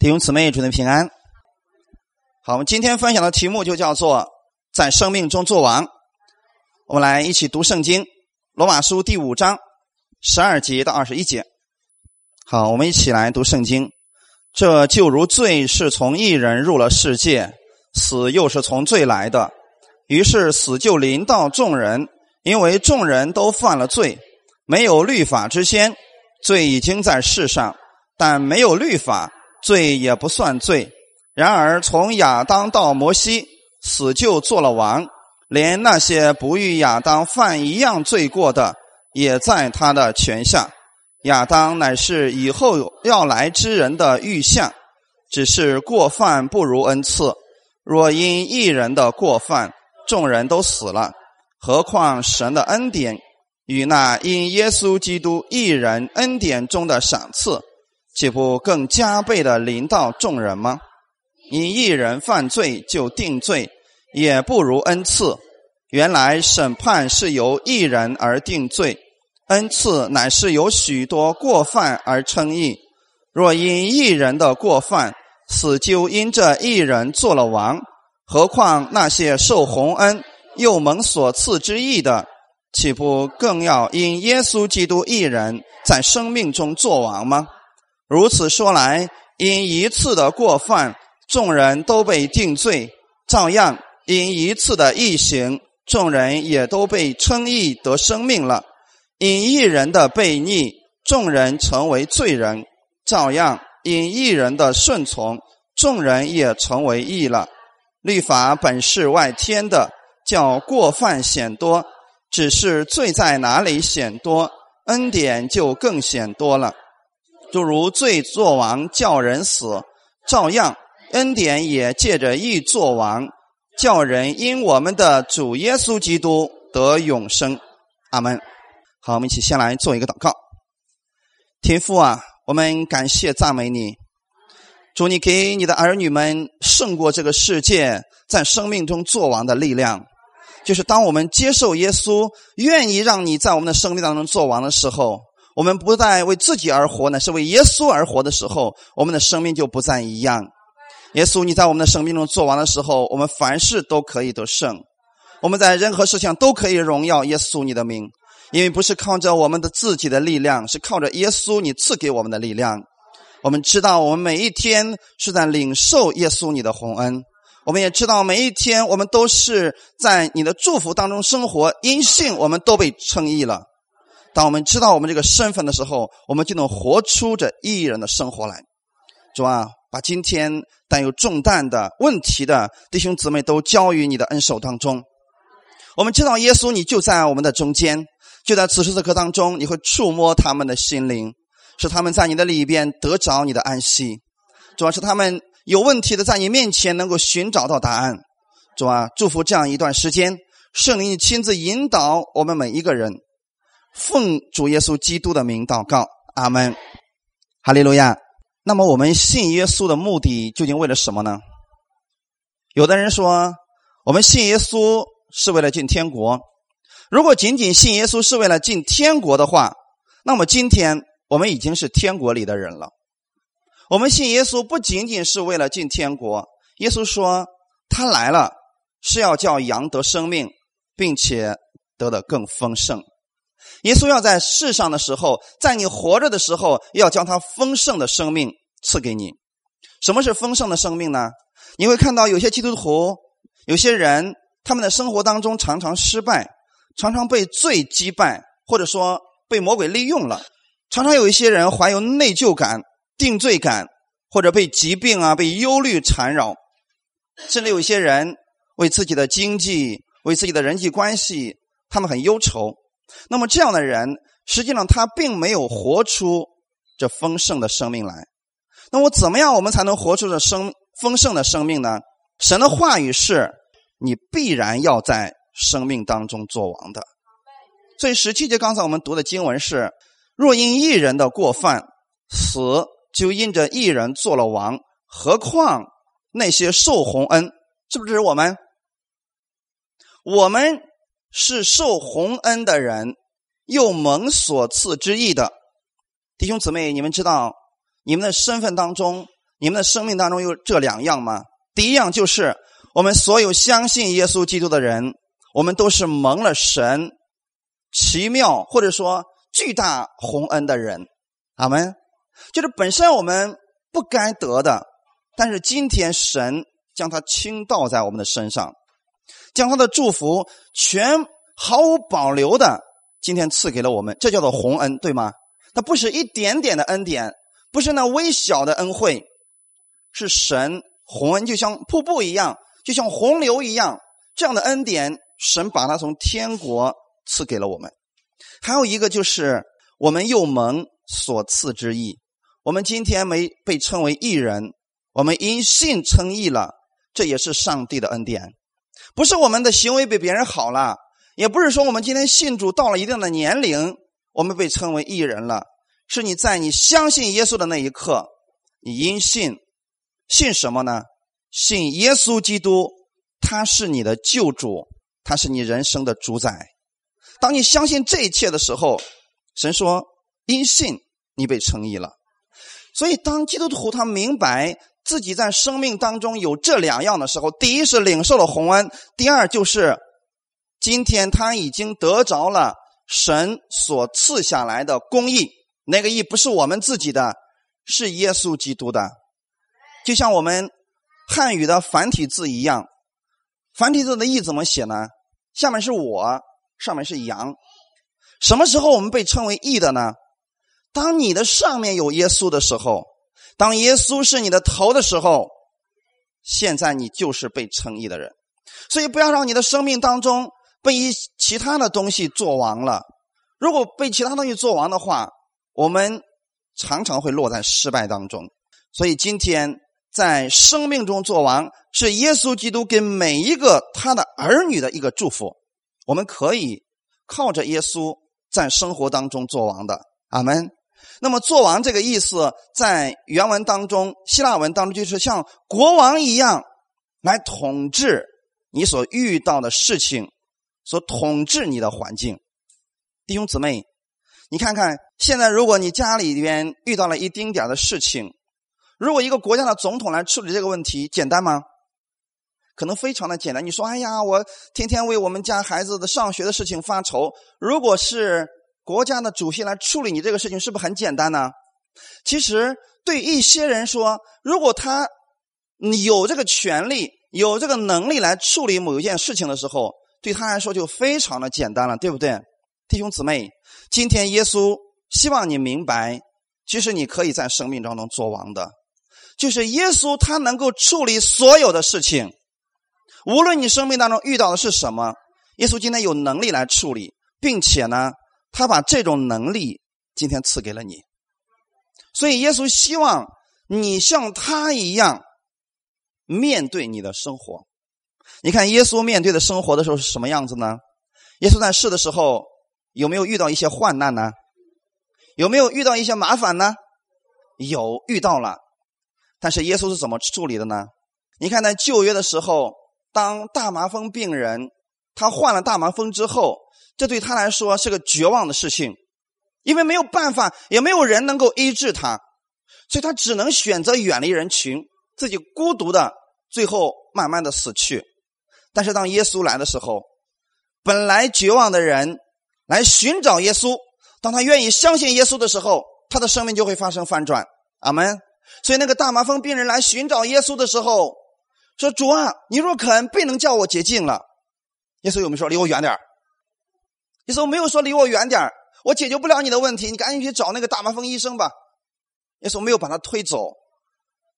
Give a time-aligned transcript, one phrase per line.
[0.00, 1.10] 弟兄姊妹，祝您平安。
[2.44, 4.28] 好，我们今天分享的题目就叫做
[4.72, 5.88] “在生命中做王”。
[6.86, 8.04] 我们来一起读圣经，
[8.52, 9.58] 《罗马书》第五章
[10.20, 11.44] 十二节到二十一节。
[12.46, 13.90] 好，我们一起来读圣经。
[14.52, 17.52] 这就如罪是从一人入了世界，
[17.92, 19.50] 死又是从罪来的，
[20.06, 22.06] 于是死就临到众人，
[22.44, 24.16] 因为众人都犯了罪。
[24.64, 25.96] 没有律法之先，
[26.44, 27.74] 罪已经在世上，
[28.16, 29.32] 但没有律法。
[29.68, 30.90] 罪也不算罪，
[31.34, 33.46] 然而从亚当到摩西，
[33.82, 35.06] 死就做了王，
[35.46, 38.76] 连那些不与亚当犯一样罪过的，
[39.12, 40.70] 也在他的权下。
[41.24, 44.72] 亚当乃是以后要来之人的预象，
[45.30, 47.34] 只是过犯不如恩赐。
[47.84, 49.74] 若因一人的过犯，
[50.06, 51.12] 众人都死了，
[51.60, 53.18] 何况神的恩典
[53.66, 57.60] 与那因耶稣基督一人恩典中的赏赐？
[58.18, 60.80] 岂不更加倍的临到众人吗？
[61.52, 63.70] 因一人犯罪就定罪，
[64.12, 65.36] 也不如恩赐。
[65.90, 68.98] 原来审判是由一人而定罪，
[69.46, 72.76] 恩赐乃是由许多过犯而称义。
[73.32, 75.14] 若因一人的过犯，
[75.48, 77.80] 死就因这一人做了王，
[78.26, 80.24] 何况那些受洪恩
[80.56, 82.26] 又蒙所赐之义的，
[82.72, 87.46] 岂不更要因耶稣基督一人在生命中做王吗？
[88.08, 90.96] 如此说来，因一次的过犯，
[91.28, 92.88] 众人都被定罪；
[93.26, 98.64] 照样因一次的异行，众人也都被称义得生命了。
[99.18, 100.72] 因一人的悖逆，
[101.04, 102.62] 众人成为罪人；
[103.04, 105.38] 照样因一人的顺从，
[105.76, 107.48] 众人也成为义了。
[108.00, 109.90] 律法本是外天的，
[110.24, 111.82] 叫过犯显多；
[112.30, 114.50] 只是罪在哪里显多，
[114.86, 116.74] 恩典就更显多了。
[117.52, 119.82] 就如罪作王叫人死，
[120.26, 120.76] 照样
[121.12, 123.26] 恩典也借着义作王，
[123.78, 127.58] 叫人因我们的主耶稣基督得永生。
[128.10, 128.38] 阿门。
[129.00, 130.32] 好，我们一起先来做一个祷告。
[131.62, 133.94] 天父啊，我们感谢赞美你，
[134.94, 140.04] 祝你给你的儿女们胜过这个世界，在生命中作王的力量。
[140.64, 145.22] 就是当我们接受耶稣，愿意让你在我们的生命当中作王的时候。
[145.58, 150.40] 我们不再为自己而活呢，是为耶稣而活的时候，我们的生命就不再一样。
[151.14, 154.80] 耶稣，你在我们的生命中做完的时候，我们凡事都可以得胜。
[155.42, 158.08] 我们在任何事情都可以荣耀耶稣你的名，
[158.52, 162.80] 因为不是靠着我们的自己的力量，是靠着耶稣你赐给我们的力量。
[163.42, 167.24] 我们知道，我们每一天是在领受耶稣你的洪恩。
[167.66, 173.64] 我们也知道，每一天我们都是在你的祝福当中生活，因信我们都被称义了。
[174.38, 178.62] 当我们知道我们这个身份的时候，我们就能活出这艺人的生活来。
[179.34, 185.02] 主啊，把今天担有重担的问题的弟兄姊妹都交于你的恩手当中。
[185.96, 188.04] 我们知道耶稣，你就在我们的中间，
[188.46, 191.32] 就在此时此刻当中，你会触摸他们的心灵，
[191.76, 194.20] 使他们在你的里边得着你的安息。
[194.76, 198.14] 主要是他们有问题的，在你面前能够寻找到答案。
[198.76, 200.38] 主啊，祝福这样一段时间，
[200.72, 203.14] 圣灵亲自引导我们每一个人。
[203.98, 206.74] 奉主耶稣基督的名祷告，阿门，
[207.62, 208.16] 哈利路亚。
[208.62, 211.40] 那么我们信耶稣的目的究竟为了什么呢？
[212.74, 213.54] 有的人说，
[214.04, 216.40] 我们信耶稣是为了进天国。
[217.10, 219.74] 如果仅仅信耶稣是为了进天国的话，
[220.24, 222.90] 那么今天我们已经是天国里的人了。
[223.90, 227.46] 我们信耶稣不仅仅是为了进天国，耶稣说
[227.88, 228.52] 他来了
[229.00, 230.48] 是要叫羊得生命，
[230.94, 231.56] 并且
[231.96, 233.02] 得的更丰盛。
[233.82, 238.50] 耶稣要在世上的时候，在你活着的时候，要将他丰盛的生命
[238.82, 239.32] 赐给你。
[240.00, 241.30] 什么是丰盛的生命呢？
[241.76, 243.16] 你会看到有些基督徒，
[243.66, 244.34] 有些人，
[244.64, 246.48] 他们的生活当中常常失败，
[246.96, 250.42] 常常被罪击败，或者说被魔鬼利用了。
[250.90, 252.80] 常常有一些人怀有内疚感、
[253.16, 253.86] 定罪感，
[254.30, 256.54] 或者被疾病啊、被忧虑缠绕，
[257.48, 258.36] 甚至有一些人
[258.76, 261.56] 为自己的经济、为自己的人际关系，
[261.88, 262.74] 他们很忧愁。
[263.28, 264.16] 那么这样的人，
[264.46, 266.46] 实际上他并没有活出
[266.98, 268.26] 这丰盛的生命来。
[268.90, 272.00] 那我怎么样，我们才能活出这生丰盛的生命呢？
[272.38, 273.50] 神的话语是：
[273.98, 277.02] 你必然要在生命当中做王的。
[277.98, 279.90] 所以十七节刚才我们读的经文是：
[280.36, 281.84] 若因一人的过犯
[282.30, 285.84] 死，就因着一人做了王，何况
[286.30, 287.50] 那些受洪恩，
[287.90, 288.56] 是不是我们？
[290.24, 290.80] 我们。
[291.30, 293.14] 是受洪恩的人，
[293.66, 295.52] 又蒙所赐之意的
[296.36, 297.54] 弟兄姊妹，你们知道，
[298.04, 299.26] 你们的身份当中，
[299.58, 301.42] 你们的生命当中有这两样吗？
[301.74, 302.56] 第一样就是
[302.94, 305.14] 我们所有相信耶稣基督的人，
[305.54, 307.10] 我们都是蒙了神
[307.92, 311.06] 奇妙或者说巨大洪恩的人。
[311.56, 311.94] 阿门。
[312.52, 313.56] 就是本身我们
[313.90, 314.86] 不该得的，
[315.36, 316.64] 但是今天神
[316.94, 318.72] 将它倾倒在我们的身上，
[319.54, 321.26] 将他的祝福全
[321.56, 322.80] 毫无保留的
[323.20, 325.32] 今天赐给了我们，这叫做洪恩，对吗？
[325.74, 327.32] 它不是一点点的恩典，
[327.70, 329.24] 不是那微小的恩惠，
[330.12, 333.98] 是神洪恩，就像瀑布一样，就像洪流一样，
[334.34, 336.94] 这样的恩典，神把它从天国
[337.26, 337.92] 赐给了我们。
[338.62, 339.62] 还有一个就是
[339.98, 342.18] 我们又蒙所赐之义，
[342.62, 344.72] 我们今天没被称为义人，
[345.12, 346.70] 我们因信称义了，
[347.12, 348.54] 这也是上帝的恩典，
[349.14, 350.96] 不是我们的行为比别人好了，
[351.36, 353.96] 也不是说我们今天信主到了一定的年龄。
[354.32, 355.64] 我们被称为义人了，
[356.06, 358.28] 是你在你相信耶稣的那一刻，
[358.80, 359.56] 你因信，
[360.28, 361.02] 信什么呢？
[361.50, 362.88] 信耶稣基督，
[363.40, 364.86] 他是你的救主，
[365.24, 366.68] 他是你人生的主宰。
[367.40, 369.00] 当你相信这一切的时候，
[369.56, 370.04] 神说
[370.46, 370.96] 因信
[371.34, 372.12] 你被称义了。
[372.94, 374.76] 所以，当基督徒他明白
[375.08, 379.96] 自己在生命当中有这两样的时候，第一是领受了洪恩，第二就是
[380.78, 382.74] 今天他已经得着了。
[383.06, 385.48] 神所赐下来的公义，
[385.86, 387.34] 那个义不是我们自己的，
[387.86, 389.08] 是耶稣基督的。
[390.04, 390.68] 就像我们
[391.26, 392.84] 汉语的繁体字一样，
[393.74, 395.08] 繁体字的义怎么写呢？
[395.54, 396.40] 下面是我，
[396.78, 397.54] 上面是羊。
[398.42, 400.12] 什么时候我们被称为义的呢？
[400.92, 403.06] 当你的上面有耶稣的时候，
[403.58, 405.48] 当耶稣是你的头的时候，
[406.42, 408.30] 现在你就是被称义的人。
[408.88, 410.50] 所以，不要让你的生命当中。
[410.80, 413.02] 被一其他的东西做完了，
[413.58, 415.28] 如果被其他东西做完的话，
[415.72, 416.22] 我们
[416.76, 418.44] 常常会落在失败当中。
[418.92, 419.80] 所以今天
[420.12, 425.56] 在生命中做完，是耶稣基督给每一个他的儿女的一个祝福。
[426.06, 426.84] 我们可以
[427.26, 428.16] 靠着耶稣
[428.48, 430.00] 在生活当中做完的。
[430.28, 430.70] 阿门。
[431.20, 436.64] 那么做完这个意思，在原文当中，希腊文当中就是像国王一样
[437.20, 438.24] 来统治
[438.70, 440.30] 你所遇到的事情。
[440.84, 442.40] 所统治你的环境，
[443.26, 443.84] 弟兄姊妹，
[444.48, 448.32] 你看看现在，如果你家里边遇到了一丁点的事情，
[448.98, 451.60] 如果一个国家的总统来处理这个问题，简单吗？
[452.74, 453.66] 可能非常的简单。
[453.66, 454.42] 你说，哎呀，我
[454.72, 457.32] 天天为我们家孩子的上学的事情发愁。
[457.60, 458.48] 如果是
[458.88, 461.50] 国家的主席来处理你这个事情，是不是很简单呢？
[462.24, 462.74] 其实
[463.04, 465.06] 对一些人说，如果他
[465.76, 469.92] 你有这个权利、有这个能力来处理某一件事情的时候，
[470.22, 472.40] 对他来说就非常的简单了，对不对，
[472.88, 473.50] 弟兄姊妹？
[473.90, 474.74] 今天耶稣
[475.10, 476.20] 希望你明白，
[476.66, 478.70] 其实你可以在生命当中做王的，
[479.36, 482.32] 就是耶稣他能够处理所有的事情，
[483.26, 485.12] 无论你生命当中遇到的是什么，
[485.56, 488.12] 耶稣今天有能力来处理，并且呢，
[488.50, 489.80] 他把这种能力
[490.14, 491.02] 今天赐给了你，
[492.12, 493.26] 所以耶稣希望
[493.68, 495.22] 你像他一样
[496.26, 497.66] 面对你的生活。
[498.42, 500.76] 你看耶稣面对的生活的时候是什么样子呢？
[501.40, 502.44] 耶稣在世的时候
[502.92, 504.32] 有没有遇到一些患难呢？
[505.36, 506.74] 有没有遇到一些麻烦呢？
[507.58, 508.56] 有遇到了，
[509.38, 510.86] 但是耶稣是怎么处理的呢？
[511.40, 512.72] 你看在旧约的时候，
[513.12, 514.68] 当大麻风病人
[515.14, 516.58] 他患了大麻风之后，
[516.98, 518.94] 这对他来说是个绝望的事情，
[519.62, 522.20] 因为没有办法，也没有人能够医治他，
[522.90, 524.84] 所以他只能选择远离人群，
[525.16, 526.12] 自己孤独的，
[526.50, 528.04] 最后慢慢的死去。
[528.74, 530.02] 但是当耶稣来的时候，
[530.82, 532.18] 本来绝望的人
[532.66, 533.76] 来寻找耶稣，
[534.20, 537.46] 当他愿意相信耶稣的时候，他的生命就会发生翻转。
[537.80, 538.18] 阿门。
[538.62, 541.14] 所以那个大麻风病人来寻找耶稣的时候，
[541.76, 544.22] 说：“主啊，你若肯，必能叫我洁净了。”
[545.02, 545.96] 耶稣有没有说离我远点
[547.28, 548.50] 耶稣没有说离我远点
[548.84, 551.50] 我解决不了你的问题，你赶紧去找那个大麻风医生吧。
[552.40, 553.52] 耶稣没有把他推走，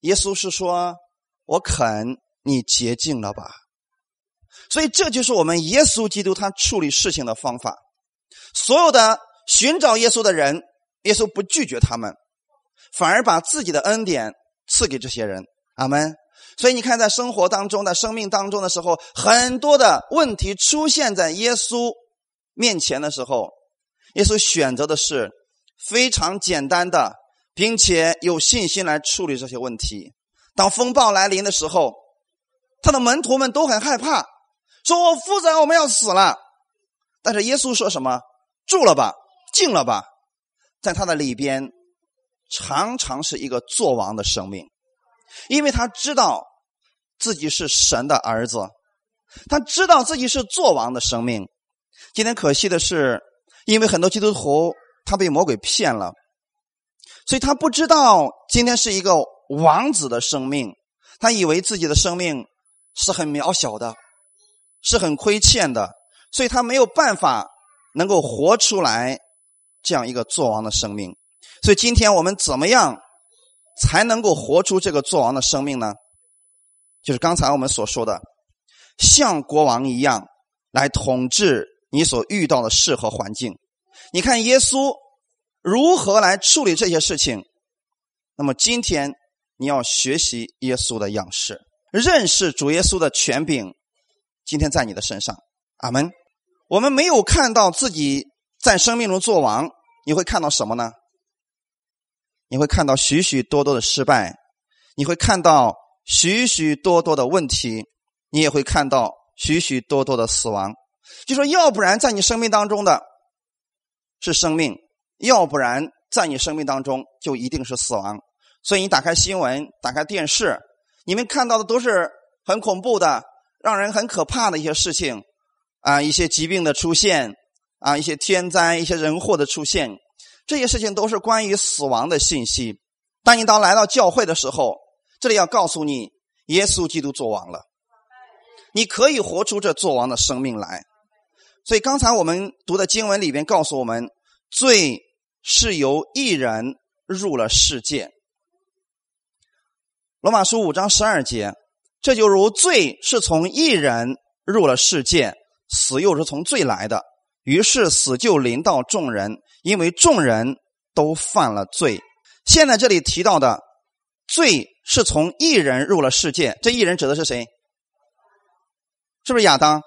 [0.00, 0.96] 耶稣是说
[1.44, 3.44] ：“我肯，你洁净了吧。”
[4.70, 7.76] 所以这就是我们耶稣基督他处理事情的方法。
[8.54, 10.62] 所有的寻找耶稣的人，
[11.02, 12.14] 耶稣不拒绝他们，
[12.96, 14.32] 反而把自己的恩典
[14.66, 15.44] 赐给这些人。
[15.76, 16.16] 阿门。
[16.56, 21.92] 所以你看，在生活当中、的生命当中的时候，很多的问题出现在耶稣
[22.54, 23.50] 面前的时候，
[24.14, 25.30] 耶稣选择的是
[25.88, 27.14] 非常简单的，
[27.54, 30.12] 并且有信心来处理这些问题。
[30.54, 31.94] 当风暴来临的时候，
[32.82, 34.26] 他的门徒们都很害怕。
[34.84, 36.38] 说：“我负责，我们要死了。”
[37.22, 38.20] 但是耶稣说什么？
[38.66, 39.14] 住了吧，
[39.52, 40.04] 静了吧，
[40.80, 41.70] 在他的里边，
[42.50, 44.66] 常常是一个作王的生命。
[45.48, 46.46] 因为他知道
[47.18, 48.68] 自己是神的儿子，
[49.48, 51.46] 他知道自己是作王的生命。
[52.14, 53.20] 今天可惜的是，
[53.66, 56.12] 因为很多基督徒他被魔鬼骗了，
[57.26, 60.72] 所以他不知道今天是一个王子的生命，
[61.18, 62.44] 他以为自己的生命
[62.94, 63.94] 是很渺小的，
[64.82, 65.90] 是很亏欠的，
[66.32, 67.48] 所以他没有办法
[67.94, 69.18] 能够活出来
[69.82, 71.14] 这样一个作王的生命。
[71.62, 72.98] 所以今天我们怎么样
[73.82, 75.94] 才能够活出这个作王的生命呢？
[77.02, 78.20] 就是刚才我们所说的，
[78.98, 80.26] 像国王一样
[80.70, 83.58] 来统治你所遇到的事和环境。
[84.12, 84.94] 你看耶稣
[85.60, 87.42] 如何来处理这些事情？
[88.36, 89.12] 那么今天
[89.56, 91.60] 你要学习耶稣的样式，
[91.92, 93.74] 认识主耶稣的权柄。
[94.46, 95.36] 今天在你的身上，
[95.76, 96.10] 阿门。
[96.68, 98.26] 我们没有看到自己
[98.60, 99.68] 在生命中做王，
[100.06, 100.92] 你会看到什么呢？
[102.48, 104.34] 你会看到许许多多的失败，
[104.96, 107.84] 你会看到许许多多的问题，
[108.30, 110.74] 你也会看到许许多多的死亡。
[111.26, 113.02] 就说，要不然在你生命当中的
[114.20, 114.76] 是生命，
[115.18, 118.18] 要不然在你生命当中就一定是死亡。
[118.62, 120.58] 所以你打开新闻，打开电视，
[121.06, 122.10] 你们看到的都是
[122.44, 123.22] 很恐怖的、
[123.62, 125.22] 让人很可怕的一些事情
[125.80, 127.34] 啊，一些疾病的出现
[127.78, 129.96] 啊，一些天灾、一些人祸的出现。
[130.46, 132.80] 这些事情都是关于死亡的信息。
[133.22, 134.76] 当你当来到教会的时候，
[135.20, 136.10] 这里要告诉你，
[136.46, 137.62] 耶稣基督作王了，
[138.74, 140.82] 你可以活出这作王的生命来。
[141.70, 144.08] 所以刚才我们读的经文里边告诉我们，
[144.50, 145.02] 罪
[145.40, 146.74] 是由一人
[147.06, 148.10] 入了世界。
[150.20, 151.52] 罗马书五章十二节，
[152.02, 155.36] 这就如罪是从一人入了世界，
[155.68, 157.04] 死又是从罪来的。
[157.44, 160.56] 于是死就临到众人，因为众人
[160.92, 162.00] 都犯了罪。
[162.46, 163.60] 现在这里提到的
[164.26, 167.46] 罪是从一人入了世界，这一人指的是谁？
[169.24, 169.80] 是不是亚当？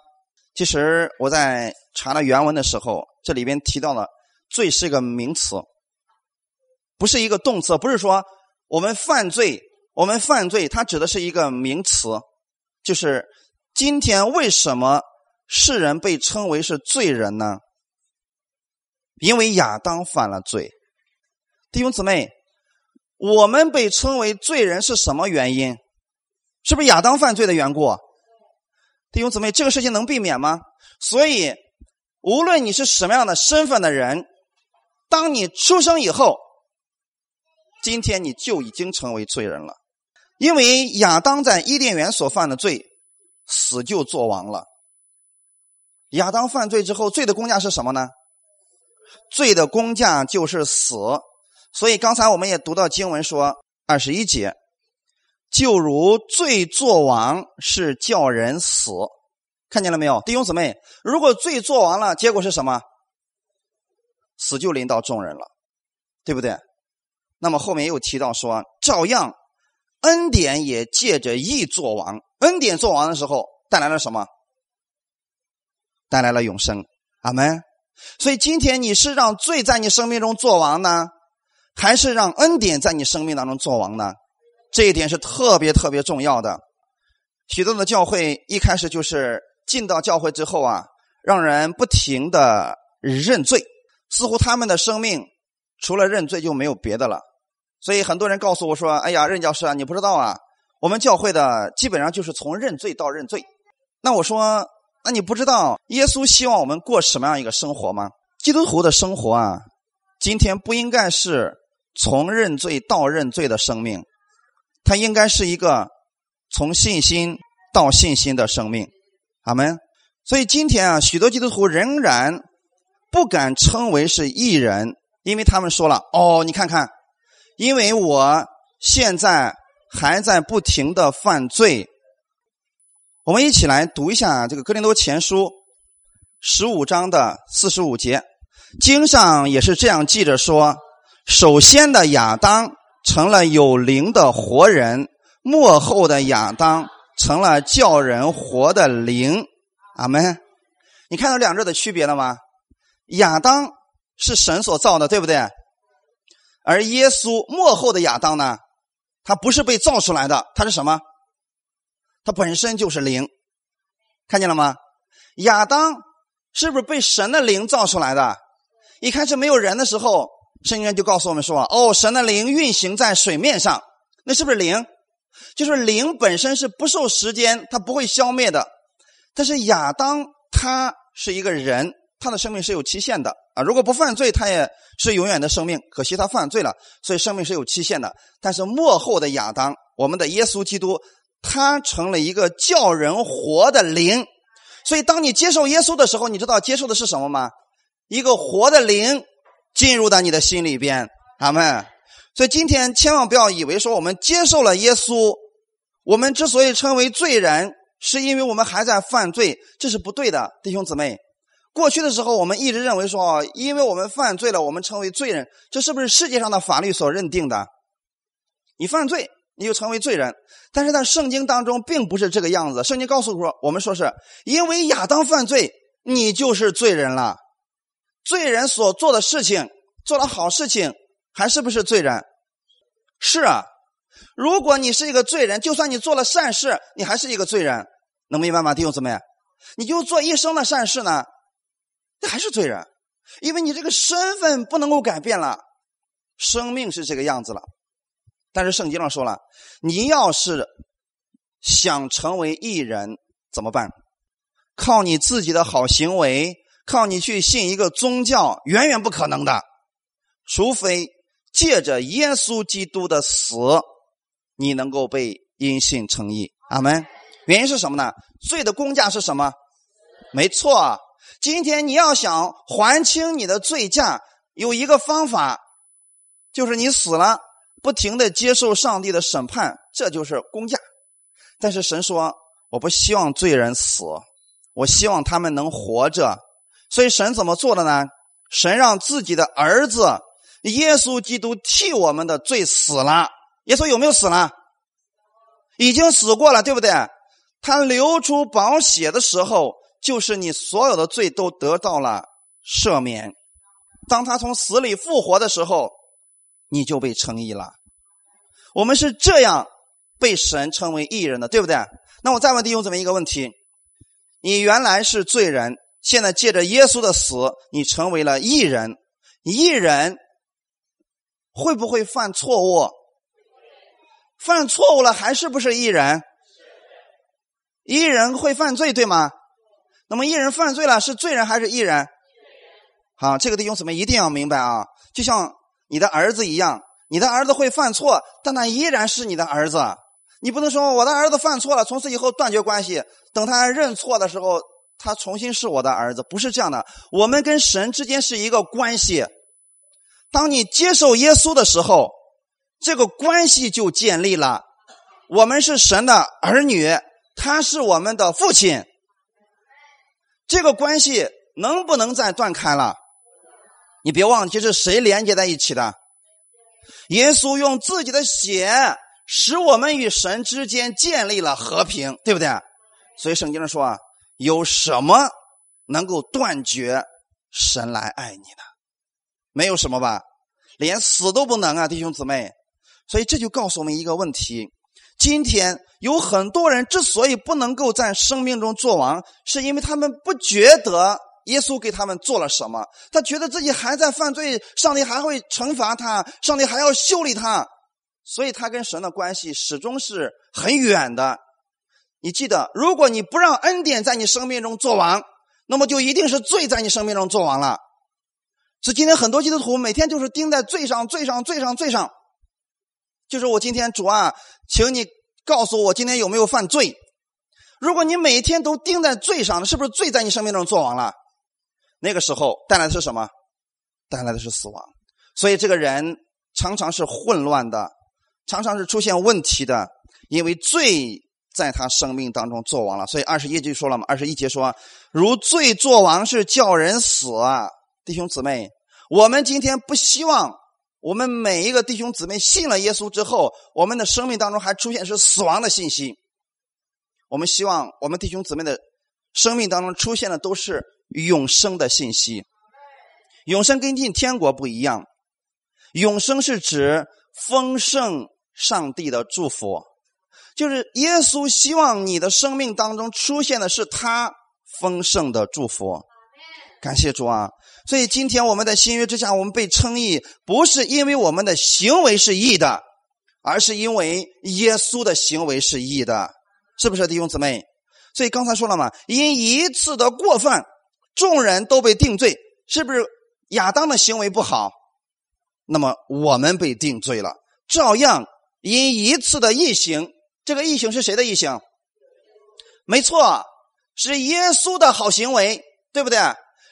[0.53, 4.07] 其实我在查了原文的时候，这里边提到了
[4.49, 5.55] 罪是一个名词，
[6.97, 8.23] 不是一个动词，不是说
[8.67, 9.61] 我们犯罪，
[9.93, 12.09] 我们犯罪，它指的是一个名词，
[12.83, 13.25] 就是
[13.73, 15.01] 今天为什么？
[15.45, 17.57] 世人被称为是罪人呢，
[19.19, 20.71] 因为亚当犯了罪。
[21.69, 22.29] 弟兄姊妹，
[23.17, 25.75] 我们被称为罪人是什么原因？
[26.63, 27.95] 是不是亚当犯罪的缘故？
[29.13, 30.59] 弟兄姊妹，这个事情能避免吗？
[30.99, 31.53] 所以，
[32.21, 34.25] 无论你是什么样的身份的人，
[35.07, 36.39] 当你出生以后，
[37.83, 39.75] 今天你就已经成为罪人了，
[40.39, 42.87] 因为亚当在伊甸园所犯的罪，
[43.45, 44.65] 死就作王了。
[46.09, 48.09] 亚当犯罪之后，罪的工价是什么呢？
[49.29, 50.95] 罪的工价就是死。
[51.71, 54.55] 所以刚才我们也读到经文说，二十一节，
[55.53, 58.91] 就如罪作王是叫人死，
[59.69, 60.75] 看见了没有，弟兄姊妹？
[61.03, 62.81] 如果罪作王了，结果是什么？
[64.35, 65.45] 死就临到众人了，
[66.25, 66.57] 对不对？
[67.37, 69.35] 那么后面又提到说，照样
[70.01, 74.25] 恩典也借着义作王，恩典作王的时候带来了什么？
[76.09, 76.83] 带来了永生，
[77.21, 77.61] 阿门。
[78.17, 81.09] 所以今天你是让罪在你生命中做王呢，
[81.75, 84.13] 还是让恩典在你生命当中做王呢？
[84.73, 86.59] 这一点是特别特别重要的。
[87.47, 90.85] 许多的教会一开始就是进到教会之后啊，
[91.23, 93.63] 让人不停的认罪，
[94.09, 95.23] 似乎他们的生命
[95.79, 97.21] 除了认罪就没有别的了。
[97.79, 100.37] 所以很多人告诉我说：“哎呀，任教师啊，你不知道啊，
[100.81, 103.43] 我们教会的基本上就是从认罪到认罪。”
[104.01, 104.67] 那我说。
[105.05, 108.07] 那你不知道耶稣希望我们过什么样一个生活吗？
[108.41, 109.59] 基督徒的生活啊，
[110.17, 111.55] 今天不应该是
[111.93, 114.01] 从认罪到认罪的生命，
[114.83, 115.87] 它应该是一个
[116.49, 117.37] 从信心
[117.73, 118.87] 到信心的生命。
[119.43, 119.77] 阿门。
[120.25, 122.39] 所以今天啊，许多基督徒仍然
[123.11, 126.87] 不敢称为是义人，因为他们说了：“哦，你看看，
[127.57, 128.45] 因为我
[128.79, 129.53] 现在
[129.91, 131.89] 还在不停的犯罪。”
[133.25, 135.45] 我们一起来读一下这个《哥林多前书》
[136.39, 138.21] 十五章的四十五节，
[138.79, 140.77] 经上也是这样记着说：
[141.25, 145.09] 首先的亚当成了有灵的活人，
[145.41, 149.45] 末后的亚当成了叫人活的灵。
[149.95, 150.39] 阿门。
[151.09, 152.37] 你看到两者的区别了吗？
[153.07, 153.71] 亚当
[154.15, 155.47] 是神所造的，对不对？
[156.65, 158.57] 而耶稣末后的亚当呢？
[159.25, 160.99] 他不是被造出来的，他是什么？
[162.23, 163.27] 他本身就是灵，
[164.27, 164.75] 看见了吗？
[165.35, 166.01] 亚当
[166.53, 168.37] 是不是被神的灵造出来的？
[169.01, 170.29] 一开始没有人的时候，
[170.63, 173.81] 圣经就告诉我们说：“哦，神的灵运行在水面上，
[174.25, 174.85] 那是不是灵？
[175.55, 178.67] 就是灵本身是不受时间，它不会消灭的。
[179.33, 183.63] 但是亚当他是一个人，他的生命是有期限的啊！
[183.63, 185.79] 如果不犯罪，他也是永远的生命。
[185.91, 188.15] 可惜他犯罪了，所以生命是有期限的。
[188.39, 190.99] 但是末后的亚当，我们的耶稣基督，
[191.41, 194.25] 他成了一个叫人活的灵。
[194.85, 197.49] 所以当你接受耶稣的时候，你知道接受的是什么吗？
[198.07, 199.23] 一个活的灵
[199.73, 201.85] 进入到你的心里边，阿门。
[202.35, 205.33] 所以今天千万不要以为说我们接受了耶稣，
[206.03, 211.17] 我们之所以称为罪人，是因为我们还在犯罪，这是不对的，弟兄姊妹。
[211.73, 217.67] 过去的时候，我们一直认为说，因为我们犯罪了，我们成为罪人，这是不是世界上的法律所认定的？
[218.77, 220.33] 你犯罪，你就成为罪人。
[220.71, 222.83] 但是在圣经当中，并不是这个样子。
[222.83, 224.11] 圣经告诉说，我们说是
[224.45, 225.71] 因为亚当犯罪，
[226.03, 227.37] 你就是罪人了。
[228.23, 229.69] 罪人所做的事情，
[230.05, 230.93] 做了好事情。
[231.35, 232.23] 还是不是罪人？
[233.19, 233.63] 是啊，
[234.35, 237.87] 如果你是一个罪人，就算你做了善事，你还是一个罪人，
[238.27, 238.75] 能明白吗？
[238.75, 239.17] 弟兄姊妹，
[239.75, 241.23] 你就做一生的善事呢，
[242.21, 242.85] 你还是罪人，
[243.41, 245.57] 因为你这个身份不能够改变了，
[246.37, 247.63] 生命是这个样子了。
[248.51, 249.39] 但是圣经上说了，
[249.81, 250.67] 你要是
[251.61, 253.17] 想成为艺人，
[253.51, 253.89] 怎么办？
[254.75, 256.53] 靠你自己的好行为，
[256.85, 259.61] 靠你去信一个宗教，远远不可能的，
[260.45, 261.09] 除非。
[261.53, 263.55] 借着耶稣基督的死，
[264.55, 266.51] 你能够被因信称义。
[266.71, 267.05] 阿门。
[267.45, 268.11] 原因是什么呢？
[268.41, 269.53] 罪的公价是什么？
[270.31, 270.97] 没错。
[271.39, 274.19] 今天你要想还清你的罪价，
[274.55, 275.59] 有一个方法，
[276.51, 277.37] 就是你死了，
[277.83, 280.79] 不停的接受上帝的审判，这就是公价。
[281.59, 282.33] 但是神说，
[282.71, 284.05] 我不希望罪人死，
[284.73, 286.39] 我希望他们能活着。
[286.93, 288.03] 所以神怎么做的呢？
[288.51, 290.19] 神让自己的儿子。
[290.61, 293.29] 耶稣基督替我们的罪死了。
[293.63, 294.51] 耶稣有没有死呢？
[295.77, 296.91] 已经死过了，对不对？
[297.63, 302.25] 他流出宝血的时候，就是你所有的罪都得到了
[302.63, 303.33] 赦免。
[304.07, 305.89] 当他从死里复活的时候，
[306.69, 307.71] 你就被称义了。
[308.75, 309.65] 我们是这样
[310.19, 311.75] 被神称为义人的，对不对？
[312.21, 313.49] 那我再问弟兄姊妹一个问题：
[314.41, 318.97] 你原来是罪人，现在借着耶稣的死，你成为了义人。
[319.41, 320.17] 义人。
[321.55, 322.89] 会不会犯错误？
[324.39, 326.23] 犯错误了还是不是艺人？
[327.83, 329.31] 艺人会犯罪对吗？
[330.07, 332.07] 那么艺人犯罪了是罪人还是艺人？
[333.15, 334.87] 好，这个弟兄姊妹一定要明白啊！
[335.13, 335.53] 就像
[335.87, 339.79] 你的儿子一样，你的儿子会犯错，但他依然是你的儿子。
[340.41, 343.03] 你不能说我的儿子犯错了，从此以后断绝关系。
[343.31, 344.59] 等他认错的时候，
[344.97, 346.85] 他重新是我的儿子，不是这样的。
[347.11, 349.25] 我们跟神之间是一个关系。
[350.31, 352.11] 当你接受耶稣的时候，
[352.79, 354.63] 这个关系就建立了。
[355.29, 356.97] 我们是神的儿女，
[357.35, 358.83] 他是我们的父亲。
[360.47, 362.95] 这个关系能不能再断开了？
[364.03, 365.93] 你别忘记是谁连接在一起的？
[367.09, 372.49] 耶稣用自己的血使我们与神之间建立了和平，对不对？
[373.17, 373.97] 所以圣经上说啊，
[374.37, 375.29] 有什么
[375.85, 377.03] 能够断绝
[377.51, 378.63] 神来爱你呢？
[379.51, 380.21] 没有什么吧，
[380.77, 382.51] 连死都不能啊，弟兄姊妹。
[383.07, 384.69] 所以这就告诉我们一个问题：
[385.19, 397.67] 今天有很多人之所以不能够在生命中做王，是因为他们不觉得耶稣给他们做了什么，他觉得自己还在犯罪，上帝还会惩罚他，上帝还要修理他，
[398.23, 401.37] 所以他跟神的关系始终是很远的。
[402.23, 405.21] 你记得，如果你不让恩典在你生命中做王，
[405.65, 407.79] 那么就一定是罪在你生命中做王了。
[408.81, 412.09] 所以今天很多基督徒每天就是盯在罪上、罪上、罪上、罪上。
[413.27, 414.33] 就是我今天主啊，
[414.69, 415.05] 请你
[415.43, 416.95] 告诉我今天有没有犯罪？
[417.81, 421.11] 如果你每天都盯在罪上，是不是罪在你生命中做完了？
[421.99, 423.27] 那个时候带来的是什么？
[424.07, 424.81] 带来的是死亡。
[425.35, 426.15] 所以这个人
[426.53, 427.91] 常常是混乱的，
[428.45, 429.89] 常常是出现问题的，
[430.29, 431.19] 因为罪
[431.53, 433.05] 在他生命当中做王了。
[433.05, 434.75] 所以二十一节说了嘛，二十一节说
[435.11, 437.69] ：“如罪作王是叫人死啊。”
[438.05, 438.69] 弟兄姊妹，
[439.09, 440.53] 我们今天不希望
[440.99, 446.15] 我们每一个弟兄姊妹信了耶稣之后，我们的生命当中还出现是死亡的信息。
[447.29, 448.77] 我们希望我们弟兄姊妹的
[449.33, 452.43] 生命当中出现的都是永生的信息。
[453.45, 455.05] 永生跟进天国不一样，
[455.93, 457.05] 永生是指
[457.47, 459.83] 丰盛上帝的祝福，
[460.55, 464.31] 就是耶稣希望你的生命当中出现的是他
[464.79, 466.01] 丰盛的祝福。
[466.81, 467.49] 感谢主啊！
[467.87, 472.81] 所以今天我们在新约之下，我们被称义，不是因为我们的行为是义的，
[473.41, 476.31] 而是因为耶稣的行为是义的，
[476.77, 477.63] 是不是弟兄姊妹？
[478.13, 480.65] 所以刚才说了嘛，因一次的过犯，
[481.15, 483.05] 众人都被定罪，是不是
[483.49, 484.71] 亚当的行为不好？
[485.65, 487.33] 那么我们被定罪了，
[487.67, 488.25] 照样
[488.61, 490.09] 因一次的异行，
[490.45, 491.59] 这个异形是谁的异形？
[492.85, 493.43] 没错，
[493.95, 496.19] 是耶稣的好行为，对不对？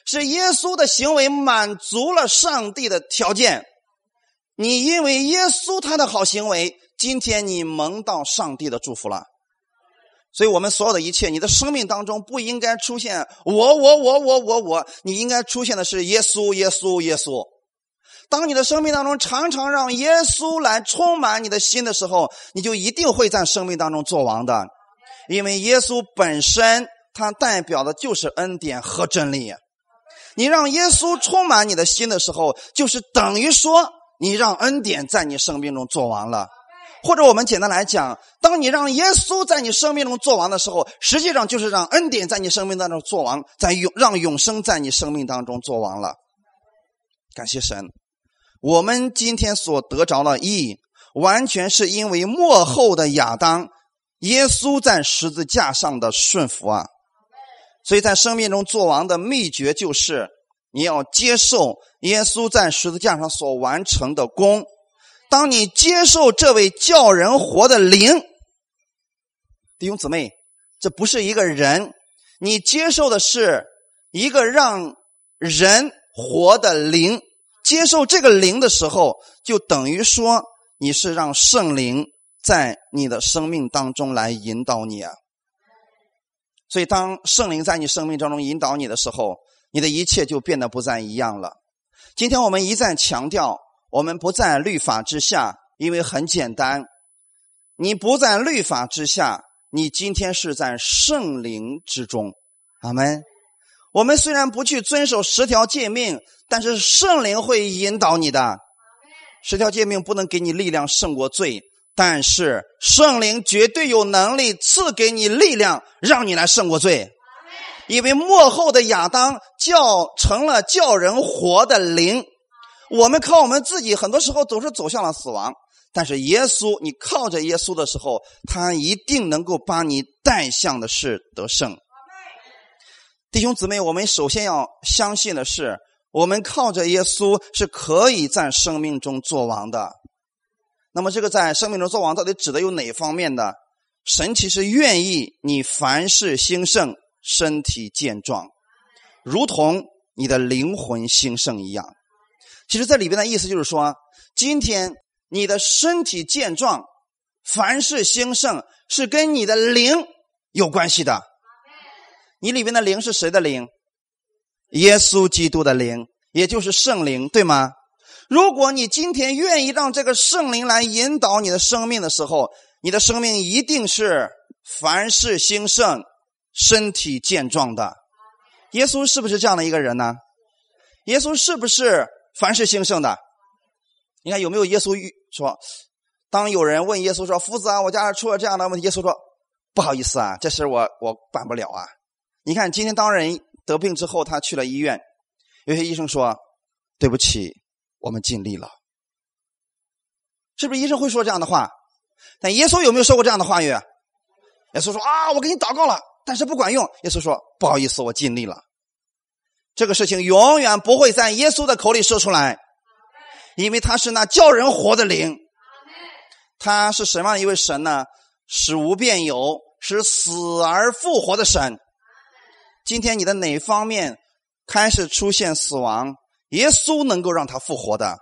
[0.04, 3.64] 是耶稣的行为满足了上帝的条件。
[4.56, 9.24] 你因为耶稣他的好行为，今天你蒙到上帝的祝福了。
[10.34, 17.46] 所以，我们所有的一切，你的生命当中不应该出现我我我我我我，你应该出现的是耶稣耶稣耶稣。
[18.32, 24.64] 当你的生命当中常常让耶稣来充满你的心的时候，你就一定会在生命当中做王的，
[25.28, 29.52] 因为耶稣本身它代表的就是恩典和真理。
[30.34, 36.48] 你让耶稣充满你的心的时候，就是等于说你让恩典在你生命中做完了。
[37.02, 46.14] 或者我们简单来讲，当你让耶稣在你生命中做完的时候，实际上就是让恩典在你生命当中做完，在永让永生在你生命当中做完了。
[47.34, 47.88] 感谢神，
[48.62, 50.78] 我们今天所得着的义，
[51.14, 53.68] 完全是因为幕后的亚当，
[54.20, 56.86] 耶稣在十字架上的顺服啊。
[57.82, 60.28] 所以在生命中做王的秘诀就是，
[60.70, 64.64] 你要接受耶稣在十字架上所完成的功。
[65.28, 68.22] 当你接受这位叫人活的灵，
[69.76, 70.30] 弟兄姊妹，
[70.78, 71.92] 这不是一个人，
[72.38, 73.66] 你接受的是
[74.12, 74.94] 一个让
[75.38, 77.20] 人活的灵。
[77.62, 80.44] 接受这个灵的时候，就等于说
[80.78, 82.06] 你是让圣灵
[82.42, 85.12] 在你的生命当中来引导你啊。
[86.68, 89.36] 所以，当圣灵在你生命当中引导你的时候，
[89.70, 91.58] 你的一切就变得不再一样了。
[92.16, 93.58] 今天我们一再强调。
[93.92, 96.86] 我们不在律法之下，因为很简单，
[97.76, 102.32] 你不在律法之下，你今天是在圣灵之中。
[102.80, 103.22] 阿门。
[103.92, 108.58] 我们虽然不去遵守十条诫命，但是圣灵会引导你的。
[109.44, 111.62] 十条诫命不能给你力量胜过罪，
[111.94, 117.10] 但是圣灵绝对有能力赐给你力量，让你来胜过罪。
[117.88, 122.24] 因为幕后的亚当叫成了叫人活的灵。
[122.90, 125.52] 我们靠我们自己，很多时候总是走向了死亡。
[125.92, 131.76] 但是耶稣，你靠着耶稣的时候，他一定能够把你带向的是得胜。
[133.32, 135.78] 弟兄姊妹，我们首先要相信的是，
[136.10, 139.90] 我们靠着耶稣是可以在生命中作王的。
[140.92, 143.54] 那么，这个在生命中作王到底指的有哪方面的？
[144.04, 148.48] 神其实愿意你凡事兴盛，身体健壮，
[149.24, 149.82] 如同
[150.14, 151.86] 你的灵魂兴盛一样。
[152.68, 153.94] 其实，在里边的意思就是说，
[154.36, 154.92] 今天
[155.30, 156.84] 你的身体健壮，
[157.42, 160.06] 凡事兴盛，是跟你的灵
[160.50, 161.31] 有关系的。
[162.42, 163.68] 你里面的灵是谁的灵？
[164.70, 167.70] 耶稣基督的灵，也就是圣灵，对吗？
[168.28, 172.50] 如果你今天愿意让这个圣灵来引导你的生命的时候，
[172.82, 174.28] 你的生命一定是
[174.80, 176.02] 凡事兴盛、
[176.52, 177.94] 身体健壮的。
[178.72, 180.16] 耶稣是不是这样的一个人呢？
[181.04, 182.08] 耶稣是不是？
[182.40, 183.18] 凡事兴盛的，
[184.24, 184.96] 你看有没有耶稣
[185.30, 185.56] 说？
[186.28, 189.14] 当有人问耶稣说：“夫子啊，我家里出了这样的问题。”耶稣说
[189.74, 191.86] ：“不好意思啊，这事我我办不了啊。”
[192.44, 195.00] 你看今天当人得病之后，他去了医院，
[195.66, 196.36] 有些医生说
[196.98, 197.52] ：“对不起，
[198.00, 198.68] 我们尽力了。”
[200.56, 201.70] 是不是医生会说这样的话？
[202.40, 203.66] 但耶稣有没有说过这样的话语？
[203.66, 203.80] 耶
[204.74, 208.56] 稣说：“啊，我给你祷告了，但是不管用。”耶稣说：“不好意思，我尽力了。”
[209.74, 212.58] 这个事情永远不会在耶稣的口里说出来，
[213.56, 215.38] 因为他是那叫人活的灵。
[216.58, 218.04] 他是什么样一位神呢？
[218.46, 221.78] 使无变有，使死而复活的神。
[222.84, 224.16] 今天你的哪方面
[224.66, 226.14] 开始出现死亡？
[226.50, 228.18] 耶稣能够让他复活的。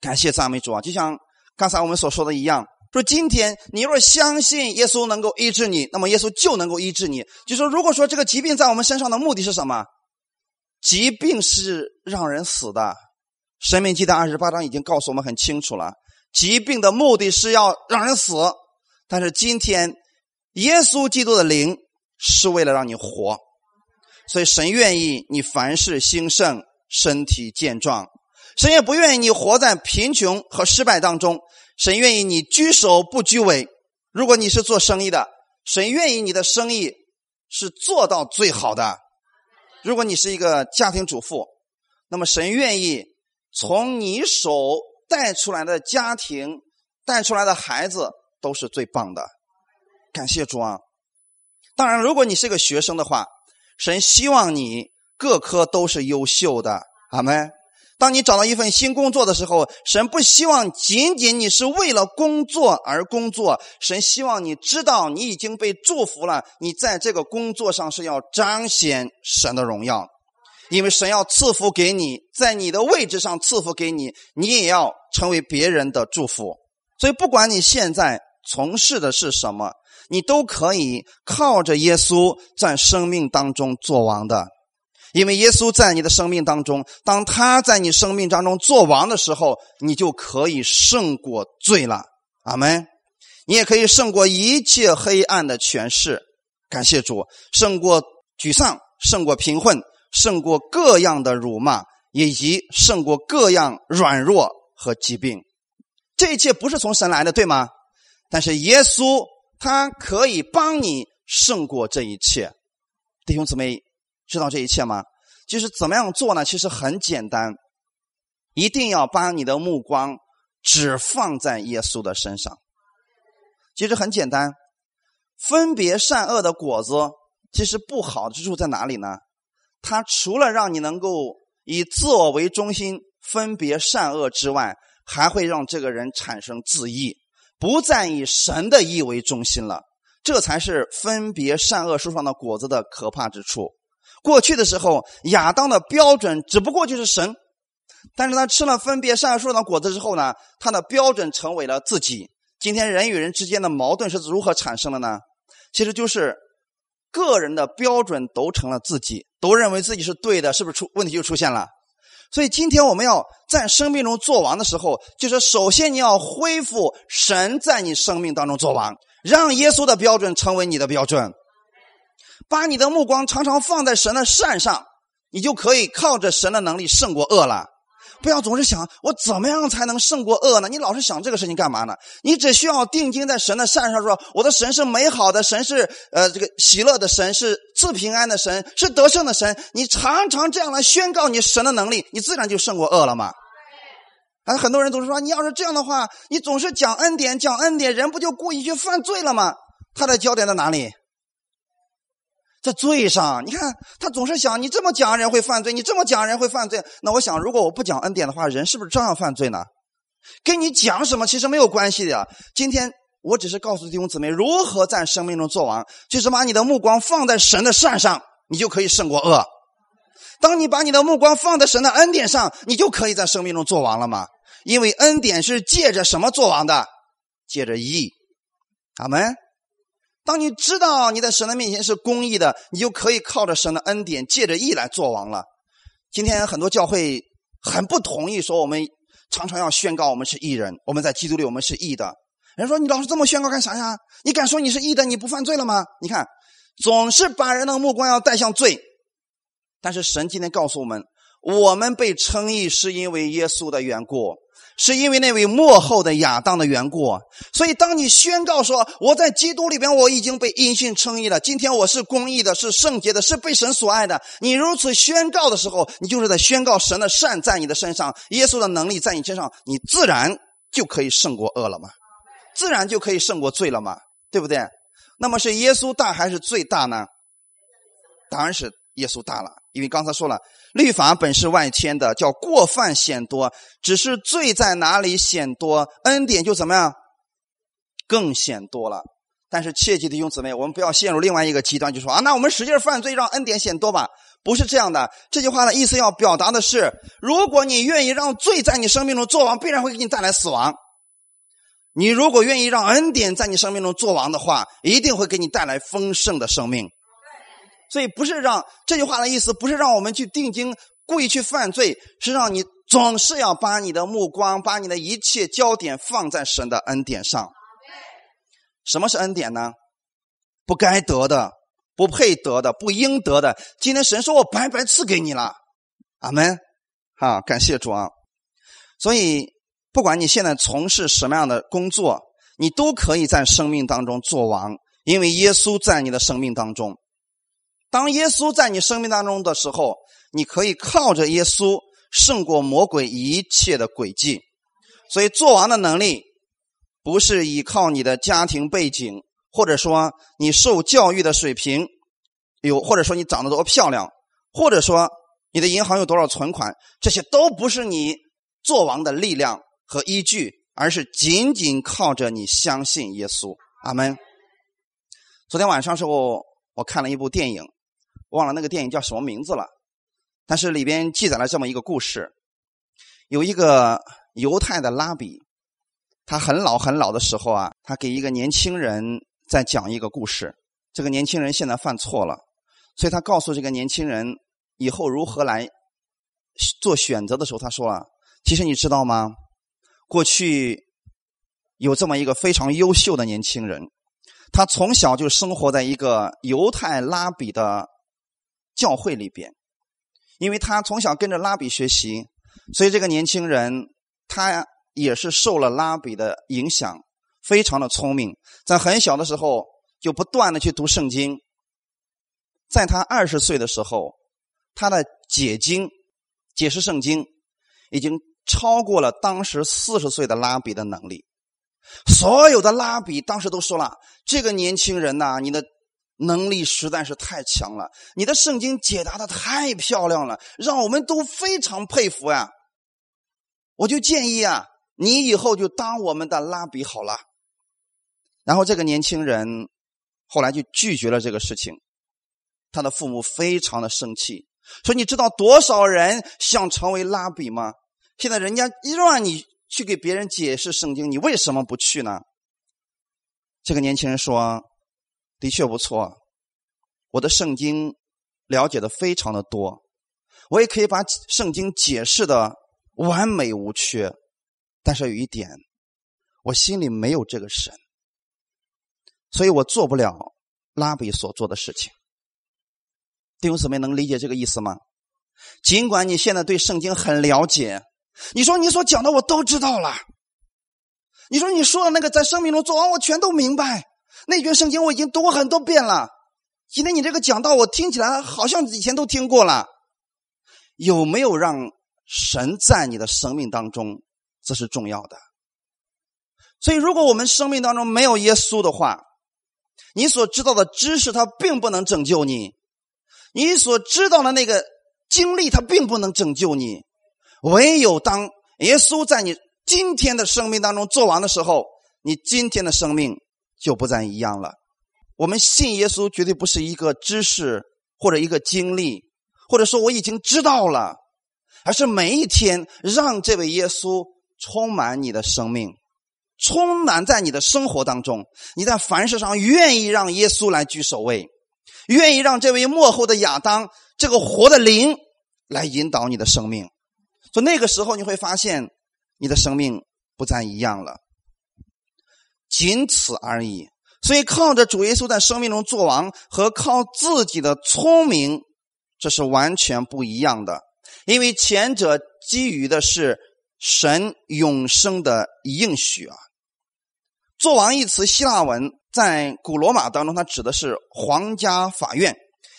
[0.00, 0.80] 感谢赞美主啊！
[0.80, 1.16] 就像
[1.56, 7.22] 刚才我们所说的一样，说今天你若相信耶稣能够医治你，那么耶稣就能够医治你。
[7.46, 9.84] 就说如果说这个疾病在我们身上的目的是什么？
[10.80, 12.80] 疾病是让人死的，
[13.58, 15.92] 《生命记》的二十八章已经告诉我们很清楚了。
[16.32, 18.32] 疾病的目的是要让人死，
[19.06, 19.92] 但是今天
[20.52, 21.76] 耶稣基督的灵
[22.16, 23.36] 是为了让你活，
[24.30, 28.08] 所以神愿意你凡事兴盛，身体健壮。
[28.56, 31.40] 神也不愿意你活在贫穷和失败当中，
[31.76, 33.66] 神愿意你居首不居尾。
[34.12, 35.28] 如果你是做生意的，
[35.64, 36.94] 神愿意你的生意
[37.48, 39.00] 是做到最好的。
[39.82, 41.48] 如果你是一个家庭主妇，
[42.08, 43.06] 那么神愿意
[43.52, 46.60] 从你手带出来的家庭、
[47.04, 49.26] 带出来的孩子都是最棒的。
[50.12, 50.78] 感谢主啊！
[51.74, 53.26] 当然，如果你是个学生的话，
[53.80, 56.82] 神希望你各科都是优秀的。
[57.12, 57.50] 阿门。
[57.98, 70.06] 当你找到一份新工作的时候，神不希望仅仅你是为了工作而工作，神希望你知道你已经被祝福了，你在这个工作上是要彰显神的荣耀，
[70.68, 76.56] 因为神要赐福给你，在你的位置上赐福给你，你也要成为别人的祝福。
[76.98, 79.72] 所以，不管你现在从事的是什么，
[80.10, 84.48] 你都可以靠着耶稣在生命当中做王的。
[85.12, 92.04] 因为耶稣在你的生命当中，当他在你生命当中做王的时候，你就可以胜过罪了。
[92.42, 92.86] 阿门。
[93.46, 96.20] 你也可以胜过一切黑暗的权势。
[96.68, 98.00] 感谢主，胜过
[98.38, 99.80] 沮丧，胜过贫困，
[100.12, 105.40] 胜过各样的辱骂，以及胜过各样软弱和疾病。
[106.16, 107.68] 这一切不是从神来的，对吗？
[108.30, 109.24] 但是耶稣
[109.60, 112.52] 他可以帮你胜过这一切，
[113.24, 113.84] 弟兄姊妹。
[114.26, 115.02] 知道这一切吗？
[115.48, 116.44] 就是怎么样做呢？
[116.44, 117.52] 其实很简单，
[118.54, 120.18] 一定要把你的目光
[120.62, 122.56] 只放在耶稣的身上。
[123.74, 124.52] 其实很简单，
[125.36, 126.92] 分别善恶的果子，
[127.52, 129.18] 其实不好之处在哪里呢？
[129.82, 131.10] 它除了让你能够
[131.64, 137.18] 以自我为中心分别善恶之外，还会让这个人产生自义，
[137.60, 139.82] 不再以神的意为中心了。
[140.22, 143.70] 这才是分别善恶树上的果子的可怕之处。
[144.22, 147.34] 过去的时候，亚当的标准只不过就是神，
[148.16, 152.30] 但是他吃了分别善恶树的果子之后呢，他的标准成为了自己。
[152.58, 155.20] 今天人与人之间的矛盾是如何产生的呢？
[155.72, 156.36] 其实就是
[157.10, 161.68] 个人的标准都成了自己，都认为自己是对的，是不是出问题就出现了？
[162.32, 171.32] 所以今天我们要在生命中做王的时候，就是首先你要恢复神在你生命当中做王，让耶稣的标准成为你的标准。
[172.48, 174.84] 把你的目光常常放在神的善上，
[175.30, 177.66] 你就可以靠着神的能力胜过恶了。
[178.22, 180.68] 不要总是想我怎么样才能胜过恶呢？
[180.68, 181.94] 你老是想这个事情干嘛呢？
[182.22, 189.56] 你只需要定睛在神的善上，说我的神是美好的，神是呃这个喜乐的神，是赐平安的神，是得胜的神。
[189.72, 193.32] 你常常这样来宣告你神的能力，你自然就胜过恶了嘛。
[194.44, 199.54] 啊，很多人总是说，你要是这样的话，你总是讲恩典，讲恩典，人不就故意去犯罪了吗？
[199.94, 200.90] 他的焦点在哪里？
[202.62, 206.84] 在罪上，你看他总是想你这么讲人会犯罪，你这么讲人会犯罪。
[207.02, 209.64] 那我想，如果我不讲恩典的话，人是不是照样犯罪呢？
[210.44, 212.28] 跟你讲什么其实没有关系的。
[212.54, 212.92] 今天
[213.22, 219.44] 我只是告诉弟兄姊妹如何在生命中做王，就是把你的目光放在神的善上，你就可以胜过恶。
[220.40, 224.26] 当你把你的目光放在神的恩典上，你就可以在生命中做王了吗？
[224.64, 226.86] 因为恩典是借着什么做王的？
[227.48, 228.10] 借着义。
[228.96, 229.34] 阿门。
[230.24, 235.44] 当你知道你在神的面前是公义的，你就可以靠着神的恩典，借着义来做王了。
[236.12, 237.22] 今天很多教会
[237.62, 238.86] 很不同意，说我们
[239.30, 242.14] 常常要宣告我们是义人，我们在基督里我们是义的。
[242.56, 243.96] 人说你老是这么宣告干啥呀？
[244.24, 245.84] 你敢说你是义的，你不犯罪了吗？
[246.02, 246.26] 你看，
[246.82, 248.78] 总是把人的目光要带向罪。
[249.80, 251.02] 但是神今天告诉我们，
[251.40, 254.36] 我们被称义是因为耶稣的缘故。
[254.76, 257.18] 是因为那位幕后的亚当的缘故，
[257.52, 264.22] 所以当你宣告说我在基督里边我已经被因信称义了，今天我是公义的，是圣洁的，是被神所爱的。
[264.40, 270.38] 你如此宣告的时候，你就是在宣告神的善在你的身上，耶稣的能力在你身上，你自然
[270.72, 271.90] 就可以胜过恶了嘛，
[272.54, 273.98] 自然就可以胜过罪了嘛，
[274.30, 274.66] 对不对？
[275.18, 277.04] 那么是耶稣大还是罪大呢？
[278.30, 280.38] 当然是耶稣大了，因为刚才说了。
[280.72, 283.52] 律法本是外迁的，叫过犯显多，
[283.82, 286.94] 只是罪在哪里显多，恩典就怎么样，
[288.06, 289.02] 更显多了。
[289.48, 294.08] 但是切记弟兄姊妹，我们不要陷入另外一个极端，就说啊，那我们使劲犯罪，让恩典显多吧？
[294.44, 295.10] 不是这样的。
[295.30, 300.72] 这句话的意思要表达的是，如果你愿意让罪在你生命中作王，必然会给你带来死亡；
[301.94, 306.88] 你如果愿意让恩典在你生命中作王的话，一定会给你带来丰盛的生命。
[307.90, 310.74] 所以不是让这句话的意思，不是让我们去定睛
[311.04, 317.50] 故意去犯罪，是让你总是要把你的目光、把你的一切焦点放在神的恩典上。
[318.84, 319.72] 什么是恩典呢？
[320.64, 321.50] 不该得的、
[321.96, 325.52] 不配得的、不应得的，今天神说我白白赐给你了。
[326.20, 326.58] 阿门。
[327.16, 328.08] 好，感谢主啊。
[328.98, 329.48] 所以，
[329.92, 332.20] 不管你现在从事什么样的工作，
[332.56, 336.96] 你都可以在生命当中做王，因为耶稣在你的生命当中。
[337.90, 339.96] 当耶稣在你生命当中的时候，
[340.32, 344.40] 你可以靠着耶稣胜过魔鬼一切的诡计。
[345.10, 346.22] 所以，做王的能力
[347.02, 351.88] 不是依靠你的家庭背景，或者说你受教育的水平，
[352.62, 354.08] 有或者说你长得多漂亮，
[354.52, 355.10] 或者说
[355.52, 358.14] 你的银行有多少存款，这些都不是你
[358.62, 363.56] 做王的力量和依据，而是仅仅靠着你相信耶稣。
[363.82, 364.16] 阿门。
[365.48, 367.64] 昨天晚上时候，我看了一部电影，
[368.30, 369.66] 忘了那个电影叫什么名字了，
[370.46, 372.32] 但是里边记载了这么一个故事：
[373.28, 374.00] 有一个
[374.34, 375.38] 犹太的拉比，
[376.26, 380.54] 他很老很老的时候啊，他给一个年轻人在讲一个故事。
[380.92, 382.36] 这个年轻人现在犯错了，
[382.96, 384.34] 所以他告诉这个年轻人
[384.76, 385.68] 以后如何来
[386.80, 388.06] 做选择的时候，他说了
[388.44, 389.30] ：“其实你知道吗？
[390.08, 390.84] 过去
[391.76, 393.82] 有这么一个非常优秀的年轻人。”
[394.52, 397.88] 他从小就生活在一个犹太拉比的
[398.74, 399.54] 教会里边，
[400.38, 402.26] 因为他从小跟着拉比学习，
[402.74, 403.88] 所以这个年轻人
[404.28, 406.98] 他也是受了拉比的影响，
[407.42, 409.66] 非常的聪明，在很小的时候
[410.00, 411.38] 就不断的去读圣经。
[412.68, 414.14] 在他二十岁的时候，
[414.74, 415.88] 他的解经、
[416.54, 417.26] 解释圣经
[417.90, 421.24] 已经超过了当时四十岁的拉比的能力。
[422.06, 425.64] 所有的拉比当时都说了：“这个年轻人呐，你的
[426.20, 432.50] 能力实在是太强了，你的圣经解答的太漂亮了，让我们都非常佩服呀。”
[433.76, 437.18] 我就建议啊，你以后就当我们的拉比好了。
[438.44, 439.68] 然后这个年轻人
[440.26, 441.74] 后来就拒绝了这个事情，
[442.72, 444.46] 他的父母非常的生气，
[444.84, 447.72] 说：“你知道多少人想成为拉比吗？
[448.18, 452.22] 现在人家让你。”去给别人解释圣经，你为什么不去呢？
[453.62, 454.64] 这个年轻人说
[455.40, 456.18] ：“的确不错，
[457.10, 457.96] 我的圣经
[458.46, 459.82] 了解的非常的多，
[460.50, 462.54] 我也可以把圣经解释的
[462.94, 464.12] 完美无缺。
[464.84, 465.48] 但是有一点，
[466.44, 467.74] 我心里没有这个神，
[469.30, 470.34] 所以我做不了
[470.74, 471.90] 拉比所做的事情。
[473.40, 474.76] 弟兄姊妹能理解这个意思吗？
[475.62, 477.82] 尽管你现在对圣经很了解。”
[478.34, 479.94] 你说你所讲的我都知道了。
[481.30, 483.84] 你说你说的那个在生命中做完我全都明白。
[484.26, 486.08] 那卷圣经我已经读过很多遍了。
[486.68, 489.66] 今天你这个讲道我听起来好像以前都听过了。
[490.76, 491.70] 有没有让
[492.06, 494.02] 神在你的生命当中，
[494.42, 495.16] 这是重要的。
[496.58, 499.02] 所以，如果我们生命当中没有耶稣的话，
[499.94, 502.54] 你所知道的知识它并不能拯救你，
[503.32, 504.64] 你所知道的那个
[505.08, 506.82] 经历它并不能拯救你。
[507.42, 511.64] 唯有当耶稣在你今天的生命当中做完的时候，
[512.02, 513.16] 你今天的生命
[513.60, 514.54] 就不再一样了。
[515.16, 517.62] 我们信耶稣绝对不是一个知识
[517.98, 519.04] 或者一个经历，
[519.48, 520.96] 或者说我已经知道了，
[521.64, 524.06] 而是每一天让这位耶稣
[524.38, 525.74] 充满你的生命，
[526.38, 528.24] 充满在你的生活当中。
[528.56, 531.28] 你在凡事上愿意让耶稣来居首位，
[531.88, 533.68] 愿意让这位幕后的亚当
[533.98, 534.96] 这个活的灵
[535.48, 536.66] 来引导你的生命。
[537.34, 538.70] 所以那个时候你会发现，
[539.18, 539.82] 你的生命
[540.16, 540.96] 不再一样了，
[542.50, 543.68] 仅此而已。
[544.02, 548.42] 所以靠着主耶稣在生命中做王，和靠自己的聪明，
[548.98, 550.60] 这是完全不一样的。
[551.06, 553.18] 因为前者基于的是
[553.58, 556.16] 神永生的应许啊。
[557.38, 562.16] 做王一词希腊文在古罗马当中，它指的是皇家法院，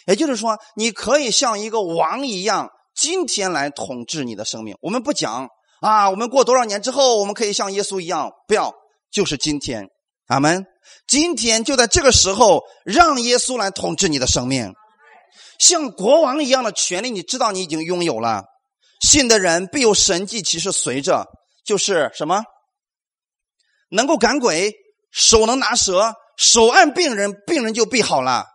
[0.08, 2.70] 也就是说，你可以像一个王一样。
[2.94, 5.48] 今天来统治你的生命，我们不讲
[5.80, 6.10] 啊。
[6.10, 8.74] 我们过多少年之后，我们可以像耶稣一样，不要，
[9.12, 9.88] 就是今天，
[10.28, 10.66] 阿门。
[11.08, 14.74] 今天就在这个时候，让耶稣来统治你的生命，
[15.60, 18.44] 像国王一样的权利，你知道你已经拥有了。
[19.02, 21.26] 信的人必有神迹其实随着，
[21.66, 22.44] 就是什么，
[23.90, 24.74] 能够赶鬼，
[25.12, 28.46] 手能拿蛇，手按病人，病人就必好了。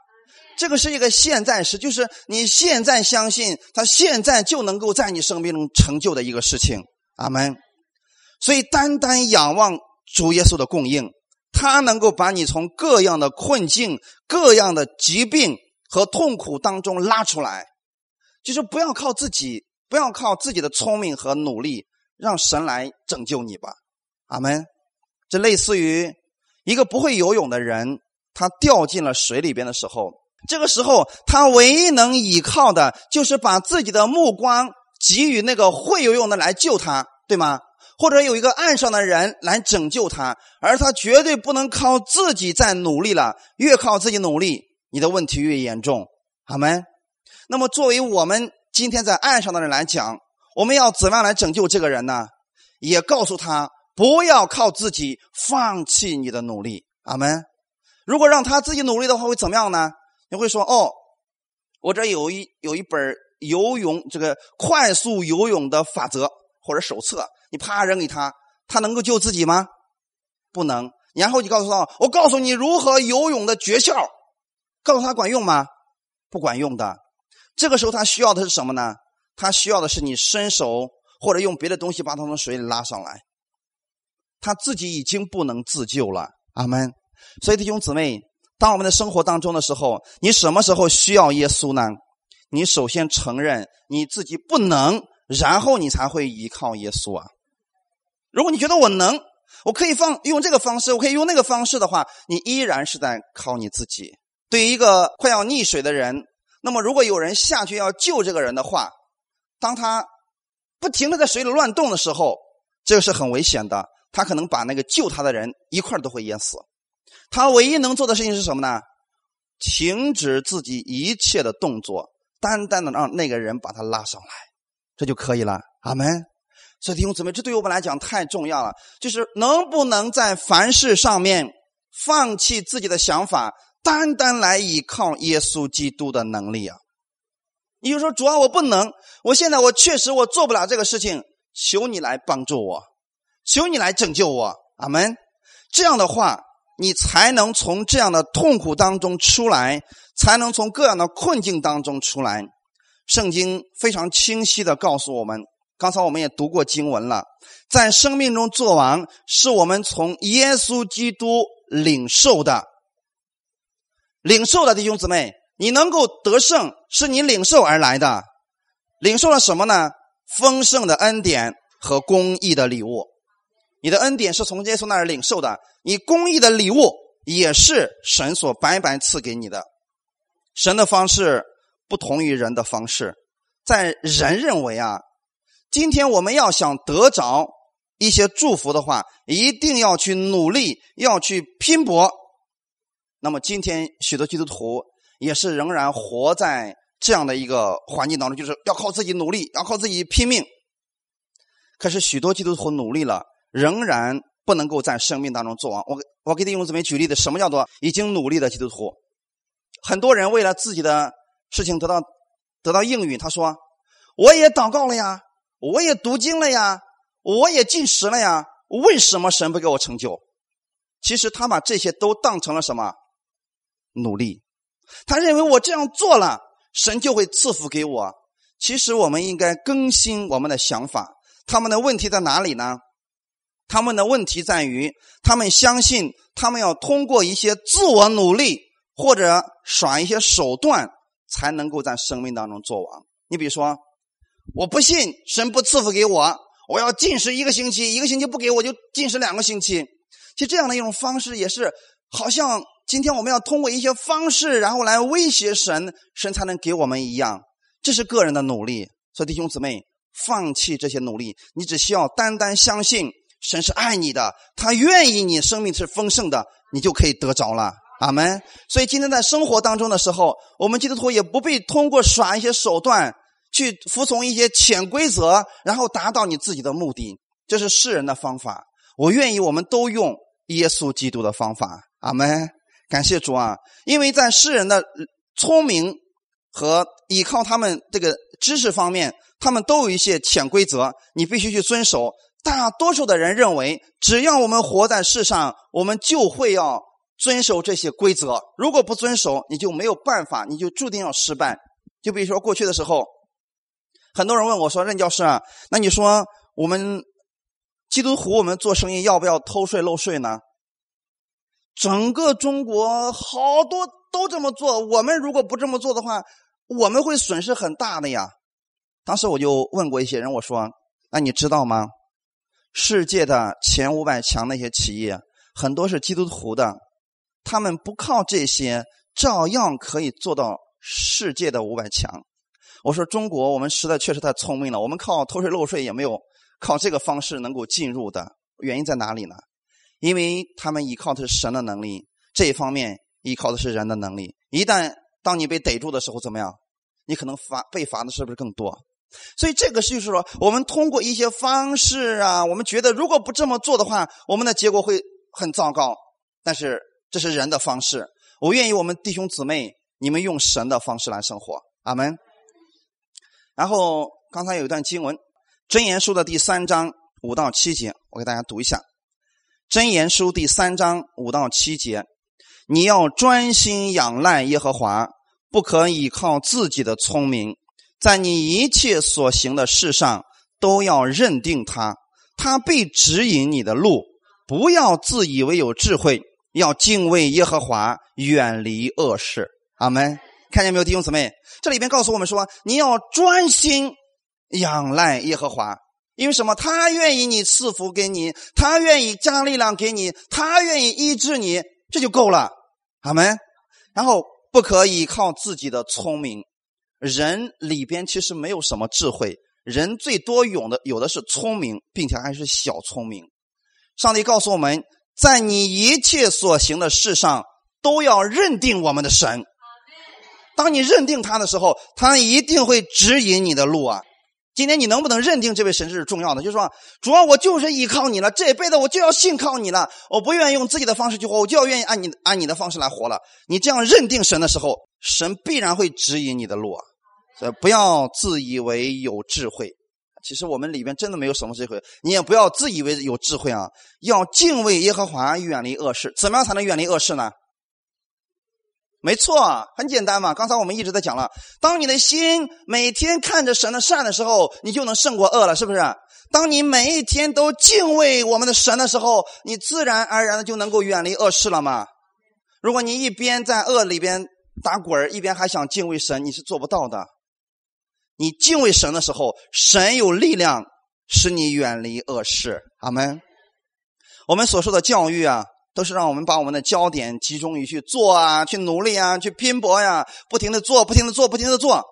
[0.57, 6.81] 这个是一个现在时，就是你现在相信他，现在就能够在你生命中成就的一个事情。
[7.16, 7.57] 阿门。
[8.41, 11.11] 所以单单仰望主耶稣的供应，
[11.53, 15.57] 他能够把你从各样的困境、各样的疾病
[15.91, 17.67] 和痛苦当中拉出来。
[18.43, 21.87] 就是不要靠自己，不要靠自己的聪明和努力，
[22.17, 23.75] 让神来拯救你吧。
[24.29, 24.65] 阿门。
[25.29, 26.13] 这类似于
[26.65, 27.99] 一个不会游泳的人，
[28.33, 30.13] 他掉进了水里边的时候。
[30.49, 37.59] 这个时候，他唯一能依靠的就是把自己的目光给予那个会游泳的来救他，对吗？
[37.99, 43.36] 或者有一个岸上的人来拯救他，而他绝对不能靠自己再努力了。
[43.57, 46.07] 越靠自己努力，你的问题越严重。
[46.44, 46.84] 好没？
[47.49, 50.18] 那么，作为我们今天在岸上的人来讲，
[50.55, 52.28] 我们要怎么样来拯救这个人呢？
[52.80, 56.84] 也告诉他不要靠自己，放弃你的努力。
[57.05, 57.44] 阿门。
[58.05, 59.90] 如果让他自己努力的话，会怎么样呢？
[60.28, 60.92] 你会说：“哦，
[61.80, 66.28] 我这有一有一本游泳这个快速游泳的法则
[66.62, 68.32] 或者手册，你啪扔给他，
[68.66, 69.66] 他能够救自己吗？
[70.53, 70.90] 不能。
[71.14, 74.09] 然后你告诉他：我告诉你如何游泳的诀窍，
[74.82, 75.66] 告诉他管用吗？
[76.30, 76.99] 不管用的。
[77.55, 78.94] 这个时候他需要的是什么呢？
[79.34, 80.88] 他需要的是你伸手
[81.20, 83.20] 或者用别的东西把他从水里拉上来。
[84.40, 86.30] 他自己已经不能自救了。
[86.55, 86.92] 阿门。
[87.42, 88.20] 所以弟兄姊妹，
[88.59, 91.88] 当我们的生活当中的时候，你什么时候需要耶稣呢？
[92.51, 97.26] 你首先承认你自己不能，然后你才会依靠耶稣啊。
[98.37, 99.18] 如果你觉得我能，
[99.64, 104.12] 我可以放用这个方式，我可以用那个方式的话，你依然是在靠你自己。
[104.51, 106.22] 对于一个快要溺水的人，
[106.61, 108.91] 那么如果有人下去要救这个人的话，
[109.59, 110.05] 当他
[110.78, 112.37] 不停的在水里乱动的时候，
[112.84, 116.59] 这个是很危险的，他可能把那个救他的人一块都会淹死。
[117.30, 118.82] 他唯一能做的事情是什么呢？
[119.59, 124.28] 停止自己一切的动作，单单的让那个人把他拉上来，
[124.95, 125.59] 这就可以了。
[125.80, 126.26] 阿门。
[126.81, 131.49] 所以弟兄姊妹，这对于我们来讲太重要了，就是能不能在凡事上面
[132.05, 133.53] 放弃自己的想法，
[133.83, 136.77] 单单来依靠耶稣基督的能力啊？
[137.81, 138.93] 你就说主要我不能，
[139.24, 141.22] 我现在我确实我做不了这个事情，
[141.55, 142.83] 求你来帮助我，
[143.45, 144.55] 求你来拯救我。
[144.77, 145.16] 阿门。
[145.72, 146.43] 这样的话。
[146.79, 149.81] 你才能从这样的痛苦当中出来，
[150.14, 152.45] 才能从各样的困境当中出来。
[153.07, 155.41] 圣经非常清晰的告诉我们，
[155.79, 157.24] 刚才我们也读过经文了，
[157.68, 162.64] 在生命中做王是我们从耶稣基督领受的，
[164.22, 168.24] 领受的弟兄姊妹，你能够得胜，是你领受而来的，
[169.01, 169.91] 领受了什么呢？
[170.39, 173.07] 丰盛的恩典和公义的礼物。
[173.83, 176.93] 你的恩典是从耶稣那儿领受的，你公义的礼物
[177.24, 179.62] 也是神所白白赐给你的。
[180.55, 181.45] 神的方式
[181.87, 183.14] 不同于人的方式，
[183.64, 184.99] 在人认为啊，
[185.77, 187.47] 今天我们要想得着
[187.99, 192.11] 一些祝福的话，一定要去努力，要去拼搏。
[193.20, 194.83] 那么今天许多基督徒
[195.18, 200.43] 也是仍然活在这样的一个环境当中，就是要靠自己努力，要靠自己拼命。
[201.79, 203.22] 可是许多基督徒努力了。
[203.53, 205.83] 仍然不能够在生命当中做王。
[205.87, 208.93] 我我给弟兄姊妹举例子，什么叫做已经努力的基督徒？
[209.83, 211.12] 很多人为了自己的
[211.51, 212.03] 事情得到
[212.62, 213.57] 得到应允，他说
[214.16, 215.20] ：“我也祷告了呀，
[215.59, 216.81] 我也读经了呀，
[217.23, 220.21] 我也进食了呀，为什么神不给我成就？”
[221.03, 222.95] 其实他把这些都当成了什么
[223.93, 224.43] 努力？
[225.07, 226.41] 他认为我这样做了，
[226.73, 228.13] 神就会赐福给我。
[228.59, 231.13] 其实我们应该更新我们的想法。
[231.47, 232.79] 他们的问题在哪里呢？
[233.69, 234.93] 他们的问题在于，
[235.23, 238.61] 他们相信他们要通过一些自我努力
[238.95, 240.89] 或者耍一些手段，
[241.29, 243.07] 才能够在生命当中做王。
[243.29, 243.77] 你比如说，
[244.55, 246.36] 我不信神不赐福给我，
[246.68, 249.84] 我要禁食一个星期，一个星期不给我就禁食两个星期。
[250.36, 251.72] 其实这样的一种方式也是，
[252.11, 257.40] 好像今天我们要通过一些方式，然后来威胁神，神才能给我们一样。
[257.82, 259.82] 这是个人的努力，所以弟兄姊妹，
[260.24, 263.11] 放弃这些努力，你只需要单单相信。
[263.38, 267.74] 神是爱你的，他愿意你生命是丰盛的，你就可以得着了。
[268.01, 268.42] 阿门。
[268.68, 273.14] 所以今天在生活当中的时候，我们基督徒也不必通过耍一些手段，
[273.57, 277.19] 去服从一些潜规则，然后达到你自己的目的。
[277.47, 278.65] 这是世人的方法。
[278.99, 280.15] 我愿意，我们都用
[280.49, 281.81] 耶稣基督的方法。
[282.01, 282.51] 阿门。
[282.89, 283.57] 感谢主啊！
[283.85, 284.85] 因为在世人的
[285.35, 285.93] 聪明
[286.53, 292.13] 和依靠他们这个知识方面，他们都有一些潜规则，你必须去遵守。
[292.45, 296.81] 大多数的人认为，只要我们活在世上，我们就会要
[297.19, 298.41] 遵守这些规则。
[298.57, 301.59] 如果不遵守，你就没有办法，你就注定要失败。
[302.03, 303.05] 就比如说过去的时候，
[304.17, 307.03] 很多人问我说：“任教师啊，那你说我们
[307.91, 310.39] 基督徒我们做生意要不要偷税漏税呢？”
[311.77, 316.23] 整个中国好多都这么做，我们如果不这么做的话，
[316.67, 318.31] 我们会损失很大的呀。
[319.05, 320.67] 当时我就问过一些人，我说
[321.12, 321.87] ：“那你知道吗？”
[322.73, 325.19] 世界的前五百强那些企业，
[325.55, 326.75] 很多是基督徒的，
[327.45, 328.83] 他们不靠这些，
[329.14, 332.11] 照样可以做到世界的五百强。
[332.87, 336.20] 我说中国，我们实在确实太聪明了，我们靠偷税漏税也没有
[336.61, 338.37] 靠这个方式能够进入的。
[338.62, 339.34] 原因在哪里呢？
[339.99, 344.37] 因为他们依靠的是神的能力，这一方面依靠的是人的能力。
[344.51, 346.55] 一旦当你被逮住的时候，怎么样？
[347.07, 348.72] 你可能罚被罚的是不是更多？
[349.37, 355.97] 所以这个就是说，我们通过一些方式啊，我们觉得如果不这么做的话，我们的结果会很糟糕。
[356.45, 356.80] 但是
[357.11, 358.07] 这是人的方式，
[358.41, 361.61] 我愿意我们弟兄姊妹，你们用神的方式来生活。
[361.82, 362.16] 阿门。
[363.57, 365.17] 然后刚才有一段经文，
[365.69, 366.93] 《箴言书》的第三章
[367.23, 368.83] 五到七节，我给大家读一下。
[369.75, 372.05] 《箴言书》第三章五到七节，
[372.69, 375.09] 你要专心仰赖耶和华，
[375.51, 377.57] 不可倚靠自己的聪明，
[377.99, 380.23] 在你一切所行的事上
[380.61, 381.97] 都要认定他，
[382.37, 384.05] 他必指引你的路。
[384.47, 389.49] 不要自以为有智慧，要敬畏耶和华，远离恶事。
[389.77, 390.21] 阿门。
[390.57, 391.31] 看见没有，弟兄姊妹？
[391.61, 393.93] 这里边告诉我们说，你要专心
[394.49, 395.77] 仰赖耶和华。
[396.15, 396.55] 因为什么？
[396.55, 402.53] 他愿意你赐福给你，他愿意加力量给你，他愿意医治你，这就够了。
[403.03, 403.37] 阿门。
[403.93, 406.41] 然后不可以靠自己的聪明，
[406.99, 413.27] 人里边其实没有什么智慧，人最多有的有的是聪明，并且还是小聪明。
[413.99, 414.83] 上帝告诉我们，
[415.15, 417.45] 在你一切所行的事上，
[417.83, 419.45] 都要认定我们的神。
[420.57, 424.03] 当你认定他的时候，他一定会指引你的路啊。
[424.55, 426.41] 今天你能不能认定这位神是重要的？
[426.43, 429.91] 就是说，主要我就是依靠你了，这辈子我就要信靠你了。
[430.09, 433.19] 我不愿意用自己的方式去活，我就要愿意按你按你的方式来活了。
[433.49, 436.83] 你这样认定神的时候，神必然会指引你的路啊。
[437.39, 439.71] 所以不要自以为有智慧，
[440.27, 441.79] 其实我们里边真的没有什么智慧。
[442.03, 443.69] 你也不要自以为有智慧啊，
[444.01, 446.11] 要敬畏耶和华，远离恶事。
[446.17, 447.31] 怎么样才能远离恶事呢？
[449.07, 450.35] 没错，很简单嘛。
[450.35, 451.31] 刚才我们一直在讲了，
[451.61, 455.81] 当你的心每天看着神的善的时候，你就能胜过恶了，是不是？
[456.33, 461.87] 当你每一天都敬畏我们的神的时候，你自然而然的就能够远离恶事了嘛。
[462.61, 464.27] 如果你一边在恶里边
[464.61, 467.07] 打滚一边还想敬畏神，你是做不到的。
[468.17, 470.65] 你敬畏神的时候，神有力量
[471.07, 472.61] 使你远离恶事。
[472.81, 473.21] 阿门。
[474.27, 475.45] 我们所说的教育啊。
[475.77, 481.85] 都是让我们把我们的焦点集中于去做啊，去努力啊，去拼搏呀，不停的做，不停的做，不停的做。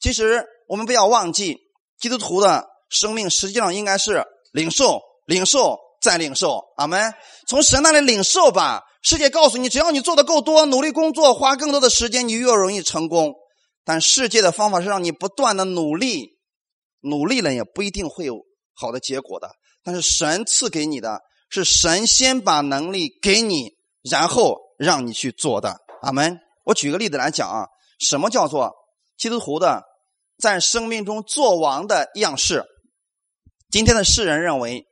[0.00, 1.58] 其实我们不要忘记，
[1.98, 6.62] 基督徒的生命实际上应该是领受、领受再领受。
[6.76, 7.12] 阿门。
[7.48, 8.84] 从神那里领受吧。
[9.02, 13.34] 世界告诉你，只要你做的够多，努力工作，花更多的时间，你越容易成功。
[13.84, 16.38] 但世界的方法是让你不断的努力，
[17.00, 18.36] 努力了也不一定会有
[18.72, 19.50] 好的结果的。
[19.82, 21.20] 但是神赐给你的。
[21.52, 23.74] 是神先把能力给你，
[24.10, 25.76] 然后让你去做的。
[26.00, 26.40] 阿门。
[26.64, 27.66] 我举个例子来讲啊，
[27.98, 28.72] 什么叫做
[29.18, 29.82] 基督徒的
[30.38, 32.64] 在生命中做王的样式？
[33.70, 34.84] 今天的世人认为，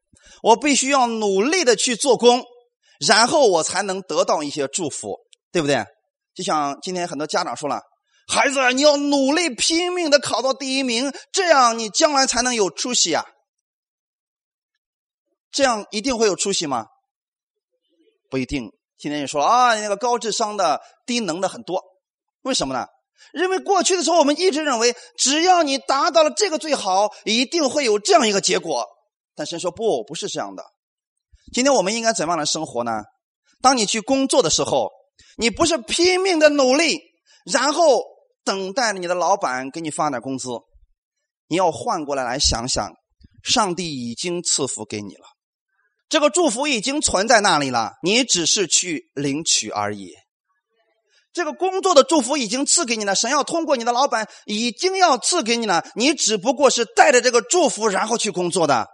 [0.42, 2.44] 我必须要努力的去做工，
[3.06, 5.16] 然后我才能得到一些祝福，
[5.52, 5.84] 对不对？
[6.34, 7.80] 就像今天很多家长说了，
[8.28, 13.24] 孩子，你要努力拼命的考到第一名，这样你将来才能有出息啊。
[15.50, 16.86] 这样一定会有出息吗？
[18.28, 18.70] 不一定。
[18.98, 21.82] 今天你说啊，那个高智商的、低能的很多，
[22.42, 22.86] 为什么呢？
[23.34, 28.86] 因为过去的时候，我们一直认为，只要你达到了这个最好，一定会有这样一个结果。
[29.34, 30.62] 但神说不，不是这样的。
[31.52, 33.02] 今天我们应该怎么样来生活呢？
[33.62, 34.90] 当你去工作的时候，
[35.36, 37.00] 你不是拼命的努力，
[37.50, 38.02] 然后
[38.44, 40.48] 等待着你的老板给你发点工资，
[41.48, 42.92] 你要换过来来想想，
[43.42, 45.26] 上帝已经赐福给你了。
[46.10, 50.10] 这个祝福已经存在那里了，你只是去领取而已。
[51.32, 58.88] 这个工作的祝福已经赐给你了，神要通过你的老板已经要赐给你了，你只不过是带着这个祝福然后去工作的。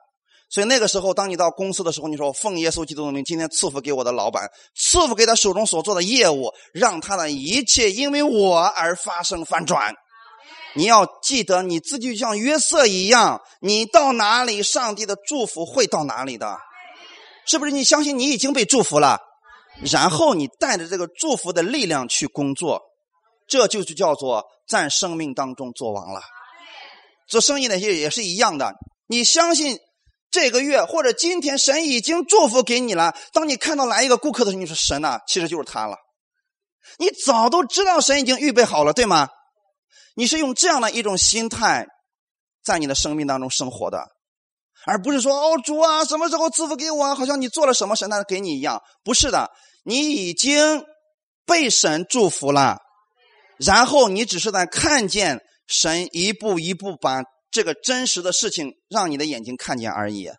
[0.51, 9.95] 所以那个时候，当你到公司的时候，你说奉耶稣基督的名，今天赐福给我的老板，赐福给他手中所做的业务，让他的一切因为我而发生翻转。
[10.75, 16.59] 你要记得，你自己像约瑟一样，你到哪里，上帝的祝福会到哪里的。
[17.47, 19.21] 是不是你相信你已经被祝福了，
[19.93, 22.83] 然后你带着这个祝福的力量去工作，
[23.47, 26.21] 这就是叫做在生命当中做王了。
[27.29, 28.75] 做生意那些也是一样的，
[29.07, 29.79] 你相信
[30.31, 33.17] 这个月或者今天神已经祝福给你了。
[33.33, 35.97] 当你看到来一个顾客的时候，你说神呐，其实就是他了。
[36.99, 39.29] 你早都知道神已经预备好了，对吗？
[40.15, 41.87] 你是用这样的一种心态
[42.65, 44.16] 在你的生命当中生活的。
[44.87, 47.15] 而不是说哦主啊，什么时候赐福给我？
[47.15, 48.81] 好像你做了什么神，他给你一样。
[49.05, 49.51] 不是的，
[49.85, 50.85] 你已经
[51.45, 52.79] 被神祝福了，
[53.59, 60.31] 然后你只是在看见神一步一步把这个真实的事情让你的眼睛看见而已。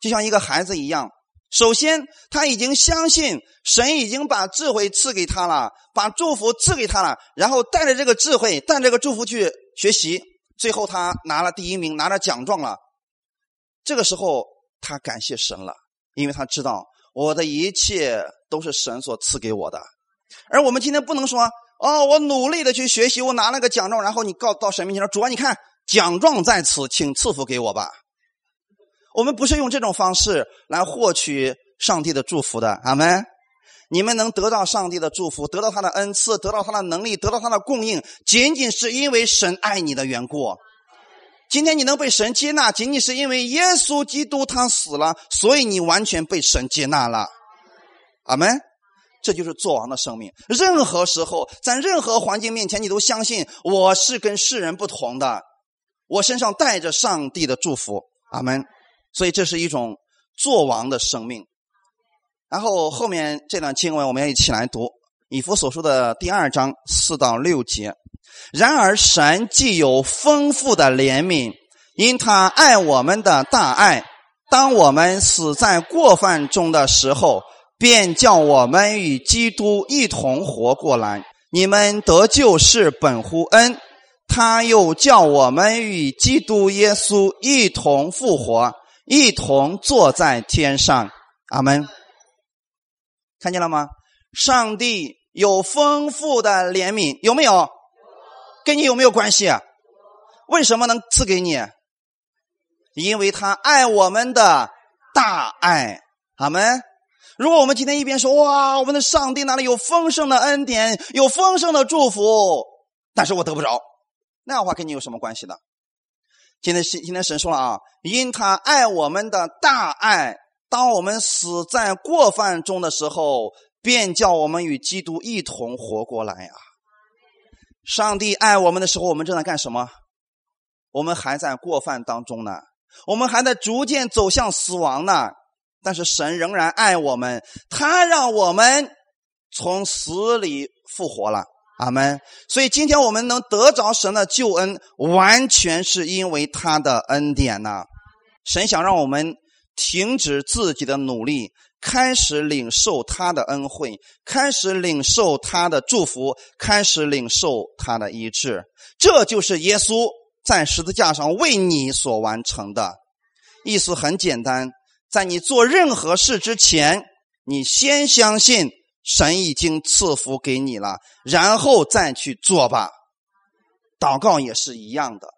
[0.00, 1.10] 就像一个孩子一样，
[1.50, 10.20] 首先他已经相信神已经把智慧赐给他了，把祝福赐给他了，然后带着这个智慧，带着这个祝福去学习。
[10.58, 12.76] 最后他拿了第一名，拿了奖状了。
[13.86, 14.44] 这个时候
[14.80, 15.72] 他感谢神了，
[16.14, 16.84] 因为他知道
[17.14, 19.80] 我的一切都是神所赐给我的。
[20.50, 25.56] 而我们今天不能说哦，我努力的去学习，我拿了个奖状，然后你告到神面前说主啊，你看
[25.86, 27.88] 奖状在此，请赐福给我吧。
[29.14, 33.24] 我们不是用这种方式来获取上帝的祝福的，阿门。
[33.88, 40.56] 你们能得到上帝的祝福，得到他的恩赐，得到他的能力，得到他的供应，仅仅是因为神爱你的缘故。
[41.48, 47.28] 今天你能被神接纳，仅仅是因为耶稣基督他死了，所以你完全被神接纳了。
[48.24, 48.60] 阿门。
[49.22, 50.30] 这就是做王的生命。
[50.46, 55.42] 任何时候，在任何环境面前，你都相信我是跟世人不同的，
[56.06, 58.04] 我身上带着上帝的祝福。
[58.30, 58.64] 阿门。
[59.12, 59.96] 所以这是一种
[60.38, 61.44] 做王的生命。
[62.48, 64.88] 然后后面这段经文，我们要一起来读
[65.28, 67.92] 以弗所书的第二章四到六节。
[68.52, 71.52] 然而，神既有丰富的怜悯，
[71.94, 74.04] 因他爱我们的大爱，
[74.50, 77.42] 当我们死在过犯中的时候，
[77.78, 81.24] 便叫我们与基督一同活过来。
[81.50, 83.78] 你们得救是本乎恩，
[84.28, 88.72] 他又叫我们与基督耶稣一同复活，
[89.04, 91.10] 一同坐在天上。
[91.48, 91.88] 阿门。
[93.38, 93.88] 看见了吗？
[94.32, 97.68] 上帝有丰富的怜悯，有没有？
[98.66, 99.48] 跟你有没有关系？
[100.48, 101.56] 为什么能赐给你？
[102.94, 104.72] 因为他爱我们的
[105.14, 106.00] 大爱，
[106.34, 106.82] 阿门。
[107.38, 112.64] 如果我们今天一边说哇，我们的上帝那里有丰盛的恩典，有丰盛的祝福，
[113.14, 113.80] 但是我得不着，
[114.42, 115.54] 那样的话跟你有什么关系呢？
[116.60, 120.38] 今天今天神说了啊，因他爱我们的大爱。
[120.68, 126.50] 当我们死在过犯中的时候，便叫我们与基督一同活过来呀！
[127.86, 129.88] 上帝爱我们的时候，我们正在干什么？
[130.90, 132.50] 我们还在过犯当中呢，
[133.06, 135.28] 我们还在逐渐走向死亡呢。
[135.82, 138.90] 但是神仍然爱我们，他让我们
[139.52, 141.44] 从死里复活了。
[141.78, 142.20] 阿门。
[142.48, 147.84] 所以今天我们能得着神的救恩，完全是因为他的恩典呢。
[148.44, 149.34] 神想让我们。
[149.78, 151.52] 停止自己的努力，
[151.88, 158.64] 开始领受他的恩惠，开始领受他的祝福，开始领受他的医治。
[158.98, 160.08] 这就是耶稣
[160.44, 162.96] 在十字架上为你所完成的。
[163.64, 164.72] 意思很简单，
[165.08, 167.04] 在你做任何事之前，
[167.44, 168.68] 你先相信
[169.04, 172.90] 神已经赐福给你了，然后再去做吧。
[174.00, 175.28] 祷告也是一样的，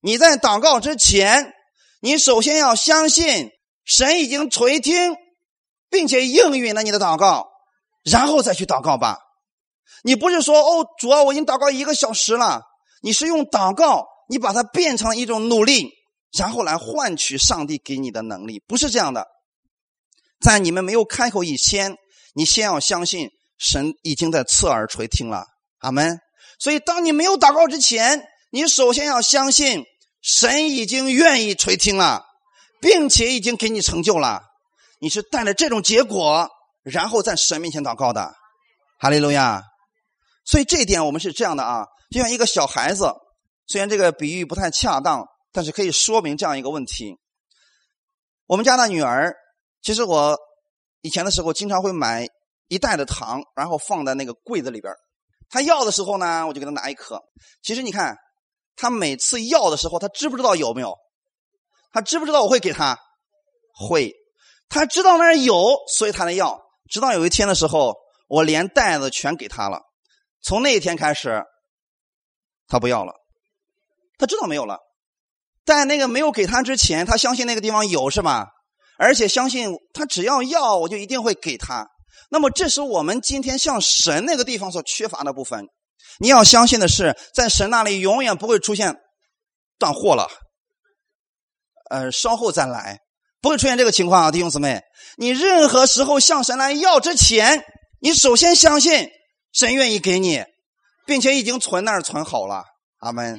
[0.00, 1.52] 你在祷告之前，
[2.00, 3.50] 你首先要相信。
[3.86, 5.14] 神已经垂听，
[5.94, 7.46] 并且应允了你的祷告，
[8.02, 9.16] 然后再去祷告吧。
[10.02, 12.62] 你不是说哦，主啊，我已经祷告一个小时了。
[13.00, 15.92] 你是用祷告，你把它变成一种努力，
[16.36, 19.28] 然后来换取上帝给你的能力，不是这样的。
[20.40, 21.94] 在你们没有开口以前，
[22.34, 25.46] 你先要相信神已经在侧耳垂听了。
[25.78, 26.18] 阿门。
[26.58, 29.84] 所以，当你没有祷告之前，你首先要相信
[30.20, 32.24] 神已经愿意垂听了。
[32.80, 34.42] 并且已经给你成就了，
[35.04, 36.48] 你是带着这种结果，
[36.82, 38.34] 然后在神面前祷告的，
[38.98, 39.62] 哈利路亚。
[40.46, 43.12] 所以这一点我们是这样的啊，就像一个小孩子，
[43.66, 47.18] 虽然这个比喻不太恰当，但是可以说明这样一个问题。
[48.46, 49.36] 我们家的女儿，
[49.82, 50.38] 其实我
[51.02, 52.26] 以前的时候经常会买
[52.68, 54.90] 一袋的糖，然后放在那个柜子里边。
[55.50, 57.20] 她要的时候呢，我就给她拿一颗。
[57.62, 58.16] 其实你看，
[58.74, 60.96] 她每次要的时候，她知不知道有没有？
[61.92, 62.98] 她知不知道我会给她？
[63.74, 64.10] 会，
[64.74, 66.60] 他知道那儿有，所以他能要。
[66.90, 67.94] 直到有一天的时候，
[68.26, 69.82] 我连袋子全给他了。
[70.42, 71.44] 从那一天开始，
[72.66, 73.14] 他不要了。
[74.18, 74.80] 他知道没有了，
[75.64, 78.48] 在那个没有给他之前，他相信那个地方有，是吧？
[78.98, 81.86] 而且相信他只要要，我就一定会给他。
[82.30, 85.68] 那么，这是我们今天向神那个地方所缺乏的部分。
[86.18, 88.96] 你要相信的是，在神那里永远不会出现
[89.78, 90.28] 断货了。
[91.90, 92.98] 呃，稍后再来，
[93.44, 94.80] 不会出现这个情况啊，弟兄姊妹。
[95.18, 97.62] 你任何时候向神来要之前，
[98.00, 99.10] 你首先相信
[99.52, 100.42] 神愿意给你，
[101.04, 102.64] 并且已经存那儿存好了。
[103.00, 103.38] 阿门。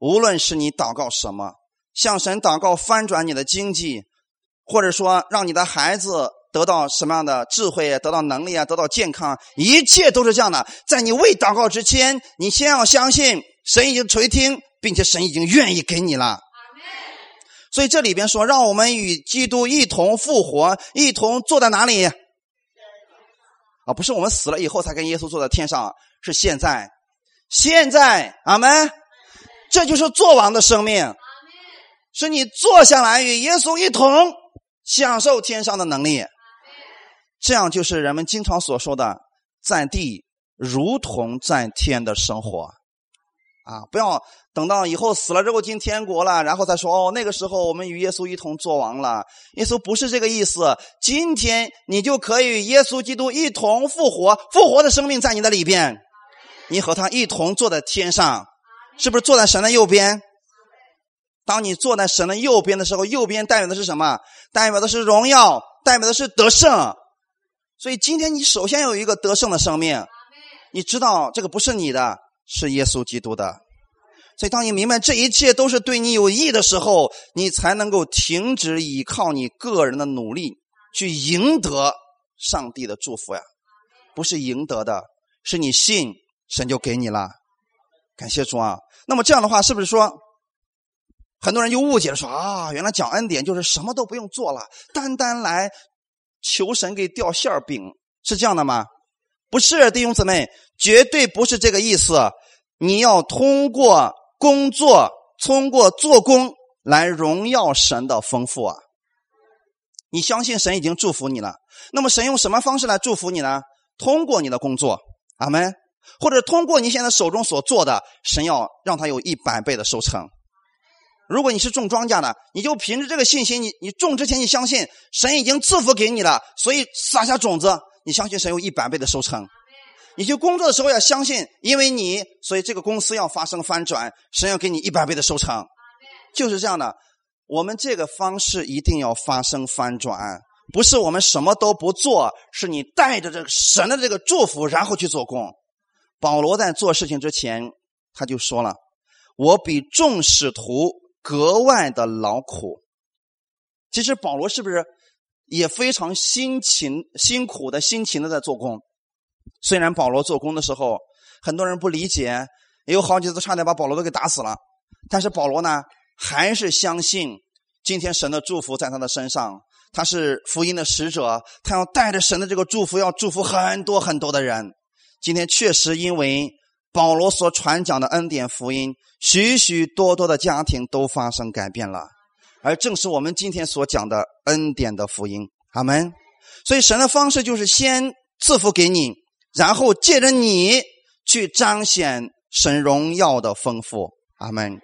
[0.00, 1.52] 无论是你祷告什么，
[1.94, 4.02] 向神祷告翻转你的经济，
[4.64, 10.66] 或者说让你的孩子得到什么样的智慧、得到能力啊、得到健康，一切都是这样的。
[10.88, 16.40] 在你未祷告之前，你先要相信神已经垂听，并且神已经愿意给你了。
[17.74, 22.04] 所以这里边说，让我们与基督一同复活，一同坐在哪里？
[22.06, 26.88] 啊，不是我们死了以后才跟耶稣坐在天上，是现在，
[27.48, 28.92] 现在，阿门。
[29.72, 31.16] 这就是做王的生命，
[32.12, 34.32] 是你坐下来与耶稣一同
[34.84, 36.24] 享受天上的能力。
[37.40, 39.18] 这样就是人们经常所说的
[39.60, 42.66] 在地如同在天的生活，
[43.64, 44.22] 啊，不要
[44.54, 49.24] 等到以后死了之后进天国了，然后再说哦，那个时候我们与耶稣一同作王了。
[49.54, 55.96] 耶稣不是这个意思，今天你就可以与耶稣基督一同复活，复活的生命在你的里边，
[56.68, 58.46] 你和他一同坐在天上，
[58.96, 60.22] 是不是坐在神的右边？
[61.44, 64.18] 当你坐在神的右边的时候，右边代表的是什么？
[64.52, 66.94] 代表的是荣耀，代表的是得胜。
[67.76, 70.06] 所以今天你首先有一个得胜的生命，
[70.72, 73.63] 你知道这个不是你的，是耶稣基督的。
[74.36, 80.58] 所以当你明白这一切都是对你有益的时候，你才能够停止依靠你个人的努力
[80.94, 81.94] 去赢得
[82.36, 83.40] 上帝的祝福呀。
[84.14, 85.02] 不是赢得的，
[85.42, 86.12] 是你信
[86.48, 87.28] 神就给你了。
[88.16, 88.78] 感谢主啊！
[89.06, 90.12] 那么这样的话，是不是说
[91.40, 95.70] 很多人就误解了，说啊，原来讲恩典就是什么都不用做了，单单来。
[96.46, 97.80] 求神给掉馅饼
[98.22, 98.84] 是这样的吗？
[99.48, 102.30] 不是，弟兄姊妹，绝对不是这个意思。
[102.76, 104.12] 你要通过
[104.44, 105.10] 工作，
[105.42, 108.76] 通过做工来荣耀神的丰富啊！
[110.10, 111.54] 你相信神已经祝福你了，
[111.94, 113.62] 那么神用什么方式来祝福你呢？
[113.96, 115.00] 通过你的工作，
[115.38, 115.72] 阿门，
[116.20, 120.28] 或者通过你现在手中所做的，神要让他有一百倍的收成。
[121.26, 129.48] 如果你是种庄稼的，你就凭着这个信心，你你种之前你相信神已经赐福给你了，所以撒下种子，你相信神有一百倍的收成。
[130.16, 135.64] 你去工作的时候要相信，因为你所以这个公司要发生翻转，神要给你一百倍的收成，
[136.34, 136.96] 就是这样的。
[137.46, 140.40] 我们这个方式一定要发生翻转，
[140.72, 145.52] 不是我们什么都不做，是你带着这个神的这个祝福然后去做工。
[146.20, 147.70] 保罗在做事情之前
[148.14, 148.74] 他就说了
[149.36, 152.82] ：“我比众使徒。”格外的劳苦，
[153.90, 154.84] 其实保罗是不是
[155.46, 158.82] 也非常辛勤、辛苦的辛勤的在做工？
[159.60, 160.98] 虽然保罗做工的时候，
[161.42, 162.46] 很多人不理解，
[162.86, 164.56] 也有好几次差点把保罗都给打死了，
[165.08, 165.82] 但是保罗呢，
[166.16, 167.36] 还是相信
[167.82, 169.60] 今天神的祝福在他的身上。
[169.92, 174.72] 他是福音的使者，他要带着神的这个祝福，要祝福很多很多的人。
[175.20, 176.50] 今天确实因为。
[176.92, 182.06] 保罗所传讲的恩典福音，许许多多的家庭都发生改变了，
[182.62, 186.12] 而正是我们今天所讲的恩典的福音，阿门。
[186.64, 189.12] 所以神的方式就是先赐福给你，
[189.54, 190.82] 然后借着你
[191.26, 194.80] 去彰显神荣耀的丰富，阿门。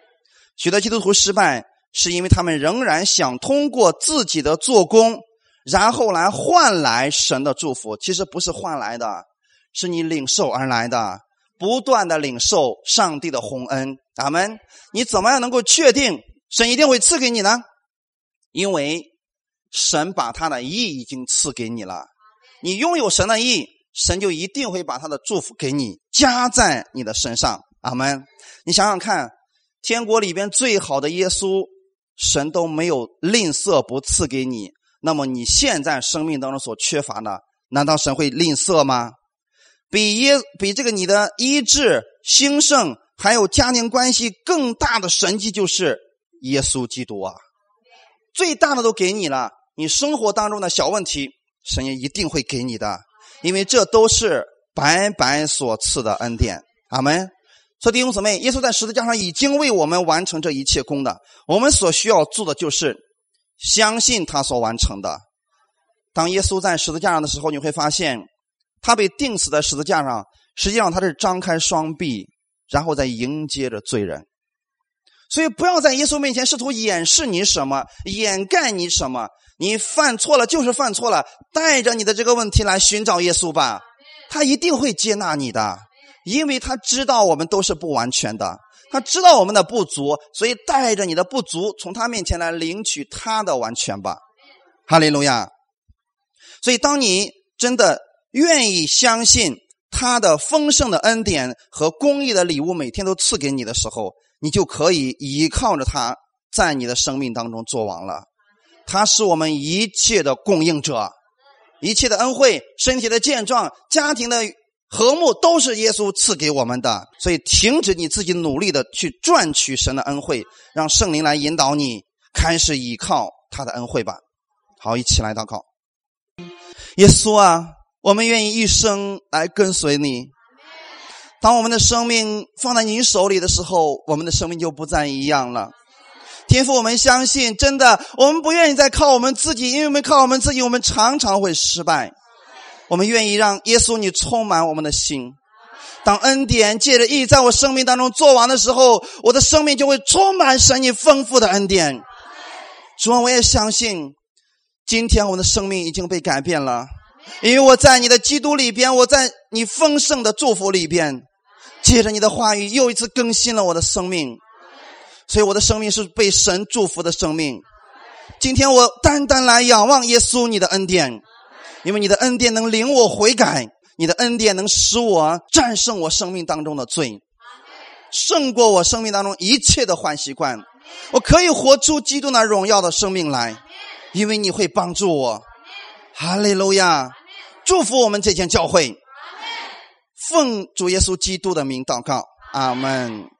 [0.56, 5.18] 许多基督徒失败，是因为他们仍然想通过自己的做工，
[5.64, 7.96] 然后来换来神的祝福。
[7.96, 9.24] 其实不是换来的，
[9.72, 11.18] 是你领受而来的。
[11.58, 14.58] 不断的领受上帝的洪恩，阿门。
[14.94, 16.18] 你怎么样能够确定
[16.48, 17.60] 神一定会赐给你呢？
[18.52, 19.02] 因为
[19.70, 22.06] 神把他的意已经赐给你了。
[22.62, 28.24] 你拥有神的意，神就一定会把他的祝福给你加在你的身上，阿门。
[28.64, 29.30] 你想想看，
[29.82, 31.66] 天国里边最好的耶稣，
[32.16, 34.70] 神都没有吝啬不赐给你。
[35.02, 39.12] 那么你现在生命当中所缺乏的，难道神会吝啬吗？
[39.90, 45.98] 比耶比这个你的医治兴盛，还有家庭关系更大的神迹，就是
[46.42, 47.34] 耶稣基督啊！
[48.32, 51.30] 最大的都给你了，你生活当中的小问题，
[51.64, 53.00] 神也一定会给你的，
[53.42, 56.62] 因为这都是白白所赐的恩典。
[56.90, 57.28] 阿门。
[57.80, 62.96] 所以弟兄姊妹，耶稣在十字架上已经为我们完成这一切功的，我们所需要做的就是
[63.58, 65.18] 相信他所完成的。
[66.12, 68.20] 当耶稣在十字架上的时候，你会发现。
[68.82, 70.24] 他被钉死在十字架上，
[70.56, 72.26] 实际上他是张开双臂，
[72.70, 74.24] 然后在迎接着罪人。
[75.28, 79.28] 所以不要在耶稣面前试图掩饰你什么，掩盖你什么。
[79.60, 83.80] 你犯错了就是犯错了，带着你的这个问题来寻找耶稣吧，
[84.28, 85.78] 他一定会接纳你的，
[86.24, 88.58] 因为他知道我们都是不完全的，
[88.90, 94.16] 他知道我们的不足，所以带着你的不足，从他面前来领取他的完全吧。
[94.86, 95.48] 哈利路亚。
[96.62, 98.00] 所以当你真的。
[98.32, 99.56] 愿意相信
[99.90, 106.14] 他的丰盛的恩典和公义的礼物，每天都赐给你的时候，你就可以依靠着他，
[106.52, 108.22] 在你的生命当中做王了。
[108.90, 111.12] 他是我们一切的供应者，
[111.80, 114.42] 一切的恩惠、身体的健壮、家庭的
[114.88, 117.06] 和睦，都是耶稣赐给我们的。
[117.20, 120.42] 所以，停止你自己努力的去赚取神的恩惠，
[120.74, 124.16] 让圣灵来引导你，开始依靠他的恩惠吧。
[124.80, 125.64] 好，一起来祷告，
[126.96, 127.68] 耶稣啊。
[128.02, 130.24] 我们愿意一生来跟随你，
[131.40, 135.70] 当我们的生命放在您手里的时候，我们的生命就不再一样了。
[136.50, 142.10] 天父，我们相信，真的，我们不愿意再靠我们自己，因为我们靠我们自己，我们常常会失败。
[142.88, 145.30] 我们愿意让耶稣你充满我们的心。
[146.02, 152.02] 当恩典借着义在我生命当中做完的时候，我的生命就会充满神你丰富的恩典。
[153.00, 154.10] 主啊，我也相信，
[154.86, 156.86] 今天我的生命已经被改变了，
[157.42, 161.22] 因为我在你的基督里边，我在你丰盛的祝福里边，
[161.82, 164.36] 借着你的话语又一次更新了我的生命，
[165.30, 167.60] 所以我的生命是被神祝福的生命。
[168.40, 171.22] 今天我单单来仰望耶稣你的恩典，
[171.84, 173.68] 因为你的恩典能领我悔改。
[173.96, 177.20] 你的恩典能使我战胜我生命当中的罪，
[178.10, 180.58] 胜过我生命当中一切的坏习惯。
[181.12, 183.56] 我可以活出基督那荣耀的生命来，
[184.12, 185.42] 因为你会帮助我。
[186.14, 187.10] 哈利路亚！
[187.64, 188.96] 祝福我们这间教会，
[190.28, 193.30] 奉主耶稣基督的名祷告，阿门。